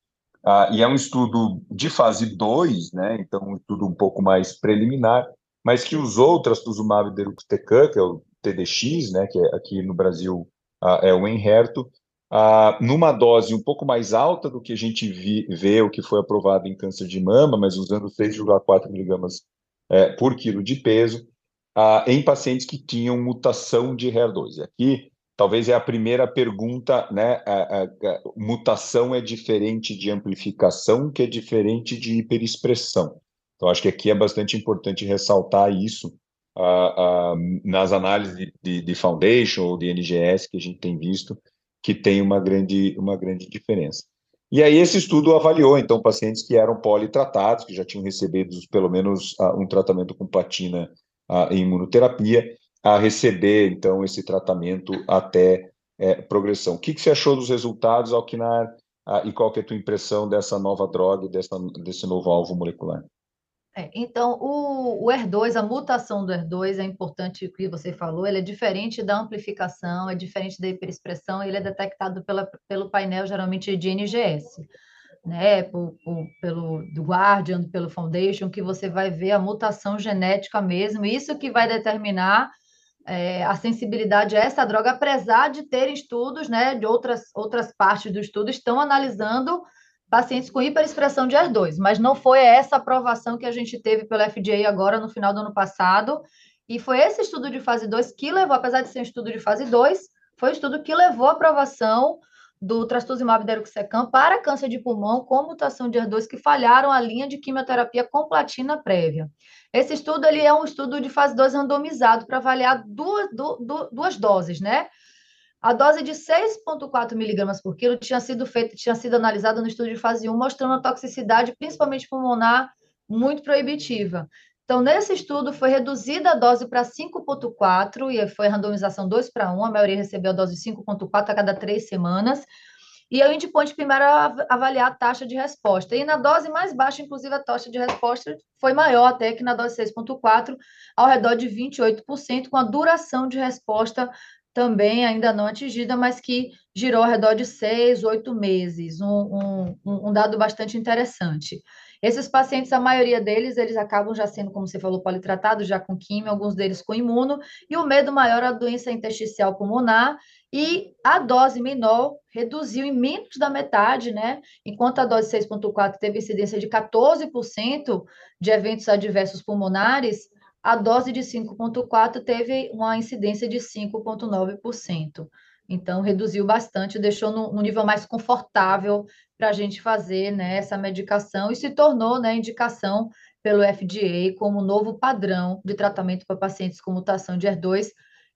Ah, 0.44 0.68
e 0.72 0.82
é 0.82 0.88
um 0.88 0.94
estudo 0.94 1.62
de 1.70 1.88
fase 1.88 2.36
2, 2.36 2.92
né? 2.92 3.16
então 3.20 3.40
um 3.44 3.56
estudo 3.56 3.86
um 3.86 3.94
pouco 3.94 4.20
mais 4.20 4.58
preliminar, 4.58 5.26
mas 5.64 5.84
que 5.84 5.94
usou 5.94 6.36
o 6.36 6.42
trastuzumab 6.42 7.14
deruxtecan, 7.14 7.90
que 7.90 7.98
é 7.98 8.02
o 8.02 8.22
TDX, 8.42 9.12
né? 9.12 9.26
que 9.28 9.38
é, 9.38 9.54
aqui 9.54 9.82
no 9.82 9.94
Brasil 9.94 10.48
ah, 10.82 11.00
é 11.02 11.14
o 11.14 11.28
Enherto, 11.28 11.88
ah, 12.28 12.78
numa 12.80 13.12
dose 13.12 13.54
um 13.54 13.62
pouco 13.62 13.84
mais 13.84 14.14
alta 14.14 14.48
do 14.48 14.60
que 14.60 14.72
a 14.72 14.76
gente 14.76 15.06
vi, 15.06 15.46
vê 15.48 15.82
o 15.82 15.90
que 15.90 16.02
foi 16.02 16.18
aprovado 16.18 16.66
em 16.66 16.76
câncer 16.76 17.06
de 17.06 17.20
mama, 17.20 17.58
mas 17.58 17.76
usando 17.76 18.06
6,4 18.06 18.90
miligramas 18.90 19.42
é, 19.90 20.08
por 20.16 20.34
quilo 20.34 20.62
de 20.62 20.76
peso, 20.76 21.28
ah, 21.76 22.04
em 22.08 22.22
pacientes 22.22 22.66
que 22.66 22.78
tinham 22.78 23.22
mutação 23.22 23.94
de 23.94 24.10
HER2. 24.10 24.62
Aqui 24.62 25.11
talvez 25.42 25.68
é 25.68 25.74
a 25.74 25.80
primeira 25.80 26.24
pergunta, 26.24 27.08
né? 27.10 27.42
A, 27.44 27.52
a, 27.52 27.82
a, 27.82 28.20
mutação 28.36 29.12
é 29.12 29.20
diferente 29.20 29.92
de 29.92 30.08
amplificação, 30.08 31.10
que 31.10 31.24
é 31.24 31.26
diferente 31.26 31.98
de 31.98 32.16
hiperexpressão. 32.16 33.20
Então, 33.56 33.68
acho 33.68 33.82
que 33.82 33.88
aqui 33.88 34.08
é 34.08 34.14
bastante 34.14 34.56
importante 34.56 35.04
ressaltar 35.04 35.72
isso 35.72 36.14
nas 37.64 37.92
análises 37.92 38.36
de, 38.36 38.54
de, 38.62 38.82
de, 38.82 38.94
Foundation 38.94 39.64
ou 39.64 39.76
de 39.76 39.92
NGS 39.92 40.48
que 40.48 40.58
a 40.58 40.60
gente 40.60 40.78
tem 40.78 40.96
visto, 40.96 41.36
que 41.82 41.92
tem 41.92 42.22
uma 42.22 42.38
grande, 42.38 42.94
uma 42.96 43.16
grande 43.16 43.48
diferença. 43.48 44.04
E 44.50 44.62
aí 44.62 44.76
esse 44.76 44.96
estudo 44.96 45.34
avaliou, 45.34 45.76
então, 45.76 46.00
pacientes 46.00 46.46
que 46.46 46.56
eram 46.56 46.76
politratados, 46.76 47.64
que 47.64 47.74
já 47.74 47.84
tinham 47.84 48.04
recebido 48.04 48.54
pelo 48.70 48.88
menos 48.88 49.34
um 49.58 49.66
tratamento 49.66 50.14
com 50.14 50.24
platina 50.24 50.88
em 51.50 51.62
imunoterapia, 51.62 52.46
a 52.82 52.98
receber, 52.98 53.70
então, 53.70 54.04
esse 54.04 54.24
tratamento 54.24 54.92
até 55.06 55.70
é, 55.98 56.20
progressão. 56.20 56.74
O 56.74 56.78
que, 56.78 56.92
que 56.92 57.00
você 57.00 57.10
achou 57.10 57.36
dos 57.36 57.48
resultados, 57.48 58.12
Alquinar, 58.12 58.74
ah, 59.06 59.22
e 59.24 59.32
qual 59.32 59.52
que 59.52 59.60
é 59.60 59.62
a 59.62 59.66
tua 59.66 59.76
impressão 59.76 60.28
dessa 60.28 60.58
nova 60.58 60.86
droga, 60.86 61.28
dessa, 61.28 61.56
desse 61.82 62.06
novo 62.06 62.30
alvo 62.30 62.54
molecular? 62.54 63.04
É, 63.74 63.90
então, 63.94 64.36
o, 64.38 65.06
o 65.06 65.10
ER2, 65.10 65.56
a 65.56 65.62
mutação 65.62 66.26
do 66.26 66.32
ER2 66.32 66.78
é 66.78 66.82
importante 66.82 67.46
o 67.46 67.52
que 67.52 67.68
você 67.68 67.92
falou, 67.92 68.26
ele 68.26 68.38
é 68.38 68.42
diferente 68.42 69.02
da 69.02 69.18
amplificação, 69.18 70.10
é 70.10 70.14
diferente 70.14 70.60
da 70.60 70.68
hiperexpressão, 70.68 71.42
ele 71.42 71.56
é 71.56 71.60
detectado 71.60 72.22
pela, 72.22 72.46
pelo 72.68 72.90
painel, 72.90 73.26
geralmente, 73.26 73.74
de 73.76 73.88
NGS, 73.88 74.68
né, 75.24 75.62
por, 75.62 75.96
por, 76.04 76.26
pelo 76.42 76.82
do 76.92 77.02
Guardian, 77.02 77.62
pelo 77.62 77.88
Foundation, 77.88 78.50
que 78.50 78.60
você 78.60 78.90
vai 78.90 79.10
ver 79.10 79.30
a 79.30 79.38
mutação 79.38 79.98
genética 79.98 80.60
mesmo, 80.60 81.06
isso 81.06 81.38
que 81.38 81.50
vai 81.50 81.66
determinar 81.66 82.50
é, 83.06 83.44
a 83.44 83.54
sensibilidade 83.56 84.36
a 84.36 84.40
essa 84.40 84.64
droga, 84.64 84.90
apesar 84.90 85.50
de 85.50 85.62
ter 85.62 85.88
estudos, 85.90 86.48
né, 86.48 86.74
de 86.74 86.86
outras, 86.86 87.24
outras 87.34 87.72
partes 87.76 88.12
do 88.12 88.20
estudo, 88.20 88.50
estão 88.50 88.80
analisando 88.80 89.62
pacientes 90.08 90.50
com 90.50 90.60
hiperexpressão 90.60 91.26
de 91.26 91.34
HER2, 91.34 91.76
mas 91.78 91.98
não 91.98 92.14
foi 92.14 92.40
essa 92.40 92.76
aprovação 92.76 93.38
que 93.38 93.46
a 93.46 93.50
gente 93.50 93.80
teve 93.80 94.04
pelo 94.04 94.22
FDA 94.30 94.68
agora 94.68 95.00
no 95.00 95.08
final 95.08 95.32
do 95.32 95.40
ano 95.40 95.54
passado, 95.54 96.20
e 96.68 96.78
foi 96.78 96.98
esse 96.98 97.22
estudo 97.22 97.50
de 97.50 97.60
fase 97.60 97.88
2 97.88 98.12
que 98.12 98.30
levou, 98.30 98.54
apesar 98.54 98.82
de 98.82 98.88
ser 98.88 99.00
um 99.00 99.02
estudo 99.02 99.32
de 99.32 99.38
fase 99.38 99.64
2, 99.64 100.00
foi 100.36 100.50
o 100.50 100.52
estudo 100.52 100.82
que 100.82 100.94
levou 100.94 101.28
à 101.28 101.32
aprovação 101.32 102.18
do 102.62 102.86
trastuzumab 102.86 103.44
deruxtecan 103.44 104.08
para 104.08 104.40
câncer 104.40 104.68
de 104.68 104.78
pulmão 104.78 105.24
com 105.24 105.42
mutação 105.42 105.90
de 105.90 105.98
HER2 105.98 106.28
que 106.28 106.36
falharam 106.38 106.92
a 106.92 107.00
linha 107.00 107.26
de 107.26 107.38
quimioterapia 107.38 108.04
com 108.04 108.28
platina 108.28 108.80
prévia. 108.80 109.28
Esse 109.72 109.94
estudo 109.94 110.24
ele 110.26 110.40
é 110.40 110.54
um 110.54 110.62
estudo 110.62 111.00
de 111.00 111.10
fase 111.10 111.34
2 111.34 111.54
randomizado 111.54 112.24
para 112.24 112.36
avaliar 112.36 112.84
duas, 112.86 113.28
duas, 113.34 113.88
duas 113.90 114.16
doses, 114.16 114.60
né? 114.60 114.86
A 115.60 115.72
dose 115.72 116.04
de 116.04 116.12
6,4 116.12 117.16
miligramas 117.16 117.60
por 117.60 117.74
quilo 117.74 117.96
tinha 117.96 118.20
sido 118.20 118.46
feita, 118.46 118.76
tinha 118.76 118.94
sido 118.94 119.16
analisada 119.16 119.60
no 119.60 119.66
estudo 119.66 119.88
de 119.88 119.96
fase 119.96 120.28
1, 120.28 120.36
mostrando 120.36 120.74
a 120.74 120.80
toxicidade, 120.80 121.56
principalmente 121.58 122.08
pulmonar, 122.08 122.72
muito 123.08 123.42
proibitiva. 123.42 124.28
Então, 124.72 124.80
nesse 124.80 125.12
estudo, 125.12 125.52
foi 125.52 125.68
reduzida 125.68 126.30
a 126.30 126.34
dose 126.34 126.66
para 126.66 126.82
5,4 126.82 128.10
e 128.10 128.26
foi 128.26 128.48
randomização 128.48 129.06
2 129.06 129.30
para 129.30 129.52
1, 129.52 129.66
a 129.66 129.70
maioria 129.70 129.96
recebeu 129.96 130.30
a 130.30 130.34
dose 130.34 130.56
5,4 130.56 131.28
a 131.28 131.34
cada 131.34 131.52
três 131.54 131.88
semanas. 131.88 132.42
E 133.10 133.22
o 133.22 133.30
endpoint 133.30 133.74
primário 133.74 134.04
era 134.04 134.46
avaliar 134.48 134.90
a 134.90 134.94
taxa 134.94 135.26
de 135.26 135.34
resposta. 135.34 135.94
E 135.94 136.04
na 136.04 136.16
dose 136.16 136.48
mais 136.48 136.74
baixa, 136.74 137.02
inclusive, 137.02 137.34
a 137.34 137.38
taxa 137.38 137.70
de 137.70 137.76
resposta 137.76 138.34
foi 138.58 138.72
maior 138.72 139.08
até 139.08 139.32
que 139.32 139.42
na 139.42 139.52
dose 139.52 139.76
6,4, 139.76 140.56
ao 140.96 141.06
redor 141.06 141.34
de 141.34 141.50
28%, 141.50 142.48
com 142.48 142.56
a 142.56 142.62
duração 142.62 143.28
de 143.28 143.38
resposta 143.38 144.10
também 144.54 145.04
ainda 145.04 145.34
não 145.34 145.46
atingida, 145.46 145.96
mas 145.98 146.18
que 146.18 146.50
girou 146.74 147.02
ao 147.02 147.10
redor 147.10 147.34
de 147.34 147.44
seis, 147.44 148.04
oito 148.04 148.34
meses, 148.34 149.02
um, 149.02 149.76
um, 149.84 150.08
um, 150.08 150.12
dado 150.12 150.38
bastante 150.38 150.78
interessante. 150.78 151.62
Esses 152.02 152.26
pacientes, 152.26 152.72
a 152.72 152.80
maioria 152.80 153.20
deles, 153.20 153.56
eles 153.56 153.76
acabam 153.76 154.12
já 154.12 154.26
sendo, 154.26 154.50
como 154.50 154.66
você 154.66 154.80
falou, 154.80 155.00
politratados, 155.00 155.68
já 155.68 155.78
com 155.78 155.96
químio, 155.96 156.30
alguns 156.30 156.56
deles 156.56 156.82
com 156.82 156.92
imuno, 156.92 157.38
e 157.70 157.76
o 157.76 157.86
medo 157.86 158.10
maior 158.12 158.42
é 158.42 158.46
a 158.46 158.52
doença 158.52 158.90
intersticial 158.90 159.56
pulmonar, 159.56 160.18
e 160.52 160.92
a 161.04 161.20
dose 161.20 161.62
menor 161.62 162.16
reduziu 162.34 162.84
em 162.84 162.92
menos 162.92 163.36
da 163.38 163.48
metade, 163.48 164.10
né? 164.10 164.40
Enquanto 164.66 164.98
a 164.98 165.06
dose 165.06 165.30
6.4 165.30 165.96
teve 165.98 166.18
incidência 166.18 166.58
de 166.58 166.68
14% 166.68 168.04
de 168.40 168.50
eventos 168.50 168.88
adversos 168.88 169.40
pulmonares, 169.40 170.28
a 170.60 170.74
dose 170.74 171.12
de 171.12 171.20
5,4 171.20 172.22
teve 172.24 172.68
uma 172.72 172.96
incidência 172.96 173.48
de 173.48 173.58
5,9%. 173.58 175.28
Então, 175.68 176.00
reduziu 176.02 176.44
bastante, 176.44 176.98
deixou 176.98 177.30
no, 177.30 177.52
no 177.52 177.62
nível 177.62 177.84
mais 177.84 178.04
confortável 178.04 179.06
para 179.42 179.48
a 179.48 179.52
gente 179.52 179.82
fazer 179.82 180.30
né, 180.30 180.54
essa 180.54 180.78
medicação 180.78 181.50
e 181.50 181.56
se 181.56 181.68
tornou 181.68 182.20
né, 182.20 182.32
indicação 182.32 183.10
pelo 183.42 183.60
FDA 183.60 184.32
como 184.38 184.62
novo 184.62 184.94
padrão 184.94 185.60
de 185.64 185.74
tratamento 185.74 186.24
para 186.24 186.36
pacientes 186.36 186.80
com 186.80 186.92
mutação 186.92 187.36
de 187.36 187.48
HER2 187.48 187.88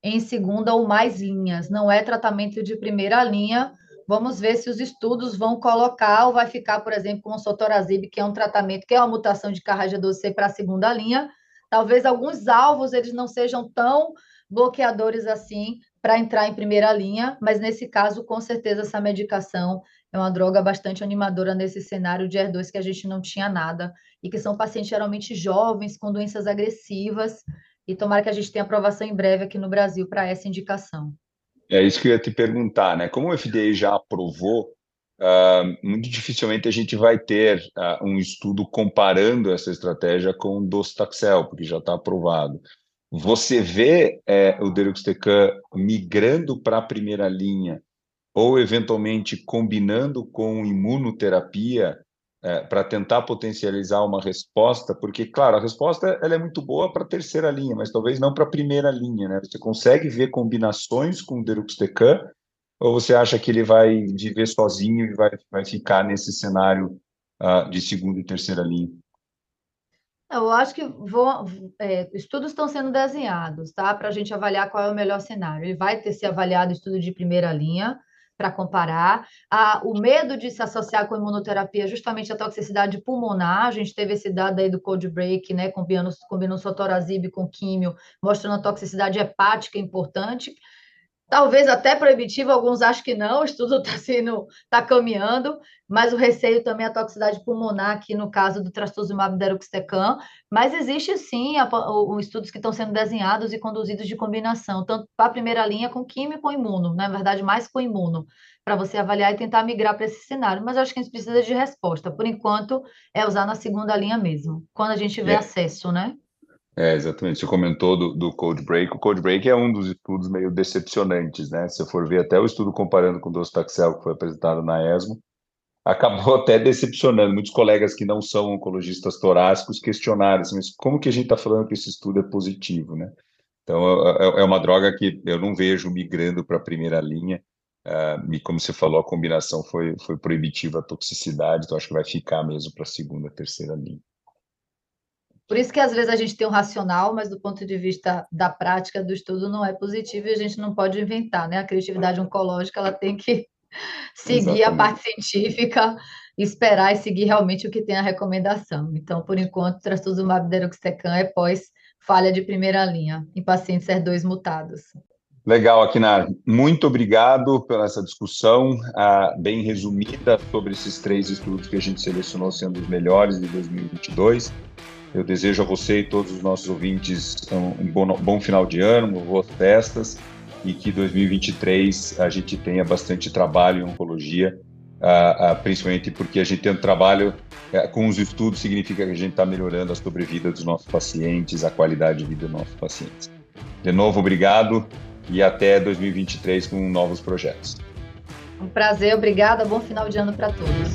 em 0.02 0.18
segunda 0.18 0.74
ou 0.74 0.84
mais 0.84 1.20
linhas. 1.20 1.70
Não 1.70 1.88
é 1.88 2.02
tratamento 2.02 2.60
de 2.60 2.74
primeira 2.74 3.22
linha. 3.22 3.72
Vamos 4.08 4.40
ver 4.40 4.56
se 4.56 4.68
os 4.68 4.80
estudos 4.80 5.36
vão 5.36 5.60
colocar 5.60 6.26
ou 6.26 6.32
vai 6.32 6.48
ficar, 6.48 6.80
por 6.80 6.92
exemplo, 6.92 7.22
com 7.22 7.34
o 7.34 7.38
sotorazib, 7.38 8.08
que 8.10 8.18
é 8.18 8.24
um 8.24 8.32
tratamento 8.32 8.84
que 8.84 8.92
é 8.96 8.98
uma 8.98 9.06
mutação 9.06 9.52
de 9.52 9.62
carraja 9.62 10.00
12C 10.00 10.34
para 10.34 10.46
a 10.46 10.50
segunda 10.50 10.92
linha, 10.92 11.30
talvez 11.70 12.04
alguns 12.04 12.48
alvos 12.48 12.92
eles 12.92 13.12
não 13.12 13.28
sejam 13.28 13.70
tão 13.72 14.12
bloqueadores 14.50 15.24
assim 15.28 15.78
para 16.02 16.18
entrar 16.18 16.48
em 16.48 16.54
primeira 16.54 16.92
linha, 16.92 17.38
mas 17.40 17.60
nesse 17.60 17.86
caso, 17.86 18.24
com 18.24 18.40
certeza, 18.40 18.82
essa 18.82 19.00
medicação 19.00 19.82
é 20.16 20.20
uma 20.20 20.30
droga 20.30 20.62
bastante 20.62 21.04
animadora 21.04 21.54
nesse 21.54 21.80
cenário 21.80 22.28
de 22.28 22.38
HER2 22.38 22.70
que 22.70 22.78
a 22.78 22.82
gente 22.82 23.06
não 23.06 23.20
tinha 23.20 23.48
nada, 23.48 23.92
e 24.22 24.30
que 24.30 24.38
são 24.38 24.56
pacientes 24.56 24.90
geralmente 24.90 25.34
jovens, 25.34 25.96
com 25.96 26.12
doenças 26.12 26.46
agressivas, 26.46 27.42
e 27.86 27.94
tomara 27.94 28.22
que 28.22 28.28
a 28.28 28.32
gente 28.32 28.50
tenha 28.50 28.64
aprovação 28.64 29.06
em 29.06 29.14
breve 29.14 29.44
aqui 29.44 29.58
no 29.58 29.68
Brasil 29.68 30.08
para 30.08 30.26
essa 30.26 30.48
indicação. 30.48 31.12
É 31.70 31.82
isso 31.82 32.00
que 32.00 32.08
eu 32.08 32.12
ia 32.12 32.18
te 32.18 32.30
perguntar, 32.30 32.96
né? 32.96 33.08
Como 33.08 33.28
o 33.28 33.38
FDA 33.38 33.72
já 33.72 33.94
aprovou, 33.94 34.74
Uh, 35.18 35.74
muito 35.82 36.10
dificilmente 36.10 36.68
a 36.68 36.70
gente 36.70 36.94
vai 36.94 37.18
ter 37.18 37.62
uh, 37.78 38.04
um 38.06 38.18
estudo 38.18 38.66
comparando 38.68 39.50
essa 39.50 39.70
estratégia 39.70 40.34
com 40.34 40.58
o 40.58 40.66
docetaxel, 40.66 41.46
porque 41.46 41.64
já 41.64 41.78
está 41.78 41.94
aprovado. 41.94 42.60
Você 43.10 43.62
vê 43.62 44.20
é, 44.26 44.58
o 44.60 44.68
deruxtecan 44.68 45.52
migrando 45.74 46.60
para 46.60 46.76
a 46.76 46.82
primeira 46.82 47.28
linha 47.28 47.80
ou 48.36 48.58
eventualmente 48.58 49.34
combinando 49.34 50.22
com 50.22 50.62
imunoterapia 50.62 51.98
é, 52.44 52.60
para 52.60 52.84
tentar 52.84 53.22
potencializar 53.22 54.04
uma 54.04 54.20
resposta, 54.20 54.94
porque, 54.94 55.24
claro, 55.24 55.56
a 55.56 55.60
resposta 55.60 56.20
ela 56.22 56.34
é 56.34 56.38
muito 56.38 56.60
boa 56.60 56.92
para 56.92 57.02
a 57.02 57.08
terceira 57.08 57.50
linha, 57.50 57.74
mas 57.74 57.90
talvez 57.90 58.20
não 58.20 58.34
para 58.34 58.44
a 58.44 58.50
primeira 58.50 58.90
linha, 58.90 59.26
né? 59.26 59.40
Você 59.42 59.58
consegue 59.58 60.10
ver 60.10 60.28
combinações 60.28 61.22
com 61.22 61.40
o 61.40 61.44
deruxtecan 61.44 62.20
ou 62.78 62.92
você 62.92 63.14
acha 63.14 63.38
que 63.38 63.50
ele 63.50 63.62
vai 63.62 64.04
viver 64.04 64.46
sozinho 64.46 65.06
e 65.06 65.14
vai, 65.14 65.30
vai 65.50 65.64
ficar 65.64 66.04
nesse 66.04 66.30
cenário 66.30 67.00
uh, 67.42 67.70
de 67.70 67.80
segunda 67.80 68.20
e 68.20 68.24
terceira 68.24 68.60
linha? 68.60 68.90
Eu 70.30 70.50
acho 70.50 70.74
que 70.74 70.86
vou, 70.86 71.46
é, 71.80 72.10
estudos 72.14 72.50
estão 72.50 72.68
sendo 72.68 72.92
desenhados, 72.92 73.72
tá? 73.72 73.94
Para 73.94 74.08
a 74.08 74.12
gente 74.12 74.34
avaliar 74.34 74.70
qual 74.70 74.84
é 74.84 74.90
o 74.90 74.94
melhor 74.94 75.20
cenário. 75.20 75.64
Ele 75.64 75.76
vai 75.76 76.02
ter 76.02 76.12
se 76.12 76.26
avaliado 76.26 76.70
estudo 76.70 77.00
de 77.00 77.12
primeira 77.12 77.50
linha 77.50 77.98
para 78.36 78.50
comparar. 78.50 79.26
Ah, 79.50 79.80
o 79.84 79.98
medo 79.98 80.36
de 80.36 80.50
se 80.50 80.62
associar 80.62 81.08
com 81.08 81.16
imunoterapia 81.16 81.84
é 81.84 81.86
justamente 81.86 82.32
a 82.32 82.36
toxicidade 82.36 83.00
pulmonar. 83.00 83.66
A 83.66 83.70
gente 83.70 83.94
teve 83.94 84.14
esse 84.14 84.30
dado 84.32 84.60
aí 84.60 84.70
do 84.70 84.80
Cold 84.80 85.08
Break, 85.08 85.52
né? 85.54 85.70
Combinando, 85.70 86.10
combinando 86.28 86.60
sotorazib 86.60 87.30
com 87.30 87.48
químio, 87.48 87.94
mostrando 88.22 88.56
a 88.56 88.62
toxicidade 88.62 89.18
hepática 89.18 89.78
importante 89.78 90.54
talvez 91.28 91.68
até 91.68 91.94
proibitivo, 91.94 92.50
alguns 92.50 92.82
acham 92.82 93.02
que 93.02 93.14
não, 93.14 93.40
o 93.40 93.44
estudo 93.44 93.76
está 93.78 93.92
sendo, 93.98 94.46
está 94.64 94.82
caminhando, 94.82 95.58
mas 95.88 96.12
o 96.12 96.16
receio 96.16 96.62
também 96.62 96.86
é 96.86 96.88
a 96.88 96.92
toxicidade 96.92 97.44
pulmonar, 97.44 97.96
aqui 97.96 98.14
no 98.14 98.30
caso 98.30 98.62
do 98.62 98.70
trastuzumab 98.70 99.36
deruxtecan, 99.36 100.18
mas 100.50 100.74
existe 100.74 101.16
sim 101.18 101.56
a, 101.58 101.68
o, 101.68 102.18
estudos 102.18 102.50
que 102.50 102.58
estão 102.58 102.72
sendo 102.72 102.92
desenhados 102.92 103.52
e 103.52 103.58
conduzidos 103.58 104.06
de 104.06 104.16
combinação, 104.16 104.84
tanto 104.84 105.08
para 105.16 105.26
a 105.26 105.30
primeira 105.30 105.66
linha 105.66 105.88
com 105.88 106.04
químico 106.04 106.42
com 106.42 106.52
imuno, 106.52 106.94
na 106.94 107.08
verdade 107.08 107.42
mais 107.42 107.66
com 107.66 107.80
imuno, 107.80 108.26
para 108.64 108.76
você 108.76 108.98
avaliar 108.98 109.32
e 109.32 109.36
tentar 109.36 109.62
migrar 109.62 109.96
para 109.96 110.06
esse 110.06 110.26
cenário, 110.26 110.64
mas 110.64 110.76
acho 110.76 110.92
que 110.92 110.98
a 110.98 111.02
gente 111.02 111.12
precisa 111.12 111.42
de 111.42 111.54
resposta, 111.54 112.10
por 112.10 112.26
enquanto 112.26 112.82
é 113.14 113.26
usar 113.26 113.46
na 113.46 113.54
segunda 113.54 113.96
linha 113.96 114.18
mesmo, 114.18 114.64
quando 114.74 114.90
a 114.90 114.96
gente 114.96 115.14
tiver 115.14 115.34
é. 115.34 115.36
acesso, 115.36 115.92
né? 115.92 116.16
É, 116.78 116.94
exatamente. 116.94 117.40
Você 117.40 117.46
comentou 117.46 117.96
do, 117.96 118.12
do 118.12 118.30
Code 118.34 118.62
Break. 118.62 118.92
O 118.94 118.98
Code 118.98 119.22
Break 119.22 119.48
é 119.48 119.54
um 119.56 119.72
dos 119.72 119.86
estudos 119.86 120.28
meio 120.28 120.50
decepcionantes, 120.50 121.50
né? 121.50 121.66
Se 121.68 121.88
for 121.90 122.06
ver 122.06 122.20
até 122.20 122.38
o 122.38 122.44
estudo 122.44 122.70
comparando 122.70 123.18
com 123.18 123.30
o 123.30 123.32
docetaxel 123.32 123.96
que 123.96 124.02
foi 124.02 124.12
apresentado 124.12 124.62
na 124.62 124.94
ESMO, 124.94 125.18
acabou 125.84 126.36
até 126.36 126.58
decepcionando. 126.58 127.32
Muitos 127.32 127.52
colegas 127.52 127.94
que 127.94 128.04
não 128.04 128.20
são 128.20 128.52
oncologistas 128.52 129.18
torácicos 129.18 129.80
questionaram 129.80 130.42
assim, 130.42 130.56
mas 130.56 130.70
como 130.76 131.00
que 131.00 131.08
a 131.08 131.12
gente 131.12 131.24
está 131.24 131.36
falando 131.36 131.66
que 131.66 131.74
esse 131.74 131.88
estudo 131.88 132.20
é 132.20 132.22
positivo, 132.22 132.94
né? 132.94 133.10
Então, 133.62 134.06
é, 134.08 134.40
é, 134.40 134.40
é 134.40 134.44
uma 134.44 134.60
droga 134.60 134.94
que 134.94 135.20
eu 135.24 135.40
não 135.40 135.54
vejo 135.54 135.90
migrando 135.90 136.44
para 136.44 136.58
a 136.58 136.62
primeira 136.62 137.00
linha. 137.00 137.42
Uh, 137.86 138.34
e 138.34 138.40
como 138.40 138.60
você 138.60 138.72
falou, 138.72 139.00
a 139.00 139.04
combinação 139.04 139.62
foi, 139.62 139.94
foi 140.00 140.18
proibitiva 140.18 140.80
a 140.80 140.82
toxicidade, 140.82 141.64
então 141.64 141.76
acho 141.76 141.86
que 141.88 141.94
vai 141.94 142.04
ficar 142.04 142.42
mesmo 142.42 142.72
para 142.74 142.82
a 142.82 142.86
segunda, 142.86 143.30
terceira 143.30 143.76
linha. 143.76 144.00
Por 145.48 145.56
isso 145.56 145.72
que 145.72 145.78
às 145.78 145.92
vezes 145.92 146.10
a 146.10 146.16
gente 146.16 146.36
tem 146.36 146.46
um 146.46 146.50
racional, 146.50 147.14
mas 147.14 147.28
do 147.28 147.40
ponto 147.40 147.64
de 147.64 147.78
vista 147.78 148.26
da 148.32 148.50
prática 148.50 149.02
do 149.02 149.12
estudo 149.12 149.48
não 149.48 149.64
é 149.64 149.72
positivo 149.72 150.26
e 150.26 150.32
a 150.32 150.36
gente 150.36 150.58
não 150.58 150.74
pode 150.74 151.00
inventar, 151.00 151.48
né? 151.48 151.58
A 151.58 151.64
criatividade 151.64 152.20
oncológica 152.20 152.80
ela 152.80 152.92
tem 152.92 153.16
que 153.16 153.46
seguir 154.14 154.60
Exatamente. 154.60 154.62
a 154.64 154.72
parte 154.72 155.02
científica, 155.02 155.96
esperar 156.36 156.92
e 156.92 156.96
seguir 156.96 157.24
realmente 157.24 157.66
o 157.66 157.70
que 157.70 157.82
tem 157.82 157.96
a 157.96 158.02
recomendação. 158.02 158.90
Então, 158.94 159.22
por 159.22 159.38
enquanto, 159.38 159.80
trastuzumab 159.80 160.48
deruxtecan 160.48 161.14
é 161.14 161.24
pós 161.24 161.70
falha 162.04 162.32
de 162.32 162.42
primeira 162.42 162.84
linha 162.84 163.26
em 163.34 163.42
pacientes 163.42 163.86
HER2 163.86 164.24
mutados. 164.24 164.82
Legal, 165.44 165.80
Akinar. 165.80 166.26
Muito 166.44 166.88
obrigado 166.88 167.60
pela 167.66 167.84
essa 167.84 168.02
discussão 168.02 168.72
uh, 168.72 169.40
bem 169.40 169.62
resumida 169.62 170.40
sobre 170.50 170.72
esses 170.72 170.98
três 170.98 171.30
estudos 171.30 171.68
que 171.68 171.76
a 171.76 171.80
gente 171.80 172.00
selecionou 172.00 172.50
sendo 172.50 172.80
os 172.80 172.88
melhores 172.88 173.40
de 173.40 173.46
2022. 173.46 174.52
Eu 175.14 175.24
desejo 175.24 175.62
a 175.62 175.64
você 175.64 176.00
e 176.00 176.04
todos 176.04 176.32
os 176.32 176.42
nossos 176.42 176.68
ouvintes 176.68 177.36
um 177.50 177.86
bom, 177.86 178.06
bom 178.06 178.40
final 178.40 178.66
de 178.66 178.80
ano, 178.80 179.20
boas 179.20 179.48
festas 179.50 180.18
e 180.64 180.72
que 180.72 180.90
2023 180.90 182.20
a 182.20 182.28
gente 182.28 182.56
tenha 182.56 182.84
bastante 182.84 183.30
trabalho 183.30 183.80
em 183.80 183.84
oncologia, 183.84 184.58
uh, 185.00 185.52
uh, 185.52 185.62
principalmente 185.62 186.10
porque 186.10 186.40
a 186.40 186.44
gente 186.44 186.62
tem 186.62 186.72
um 186.72 186.76
trabalho 186.76 187.34
uh, 187.72 187.88
com 187.90 188.08
os 188.08 188.18
estudos, 188.18 188.58
significa 188.58 189.06
que 189.06 189.12
a 189.12 189.14
gente 189.14 189.30
está 189.30 189.46
melhorando 189.46 189.92
a 189.92 189.94
sobrevida 189.94 190.50
dos 190.50 190.64
nossos 190.64 190.86
pacientes, 190.86 191.64
a 191.64 191.70
qualidade 191.70 192.18
de 192.18 192.24
vida 192.24 192.46
dos 192.46 192.50
nossos 192.50 192.74
pacientes. 192.74 193.30
De 193.82 193.92
novo, 193.92 194.18
obrigado 194.20 194.86
e 195.30 195.42
até 195.42 195.78
2023 195.80 196.66
com 196.66 196.88
novos 196.88 197.20
projetos. 197.20 197.76
Um 198.60 198.68
prazer, 198.68 199.14
obrigada, 199.14 199.64
bom 199.64 199.80
final 199.80 200.08
de 200.08 200.18
ano 200.18 200.32
para 200.32 200.50
todos. 200.50 200.94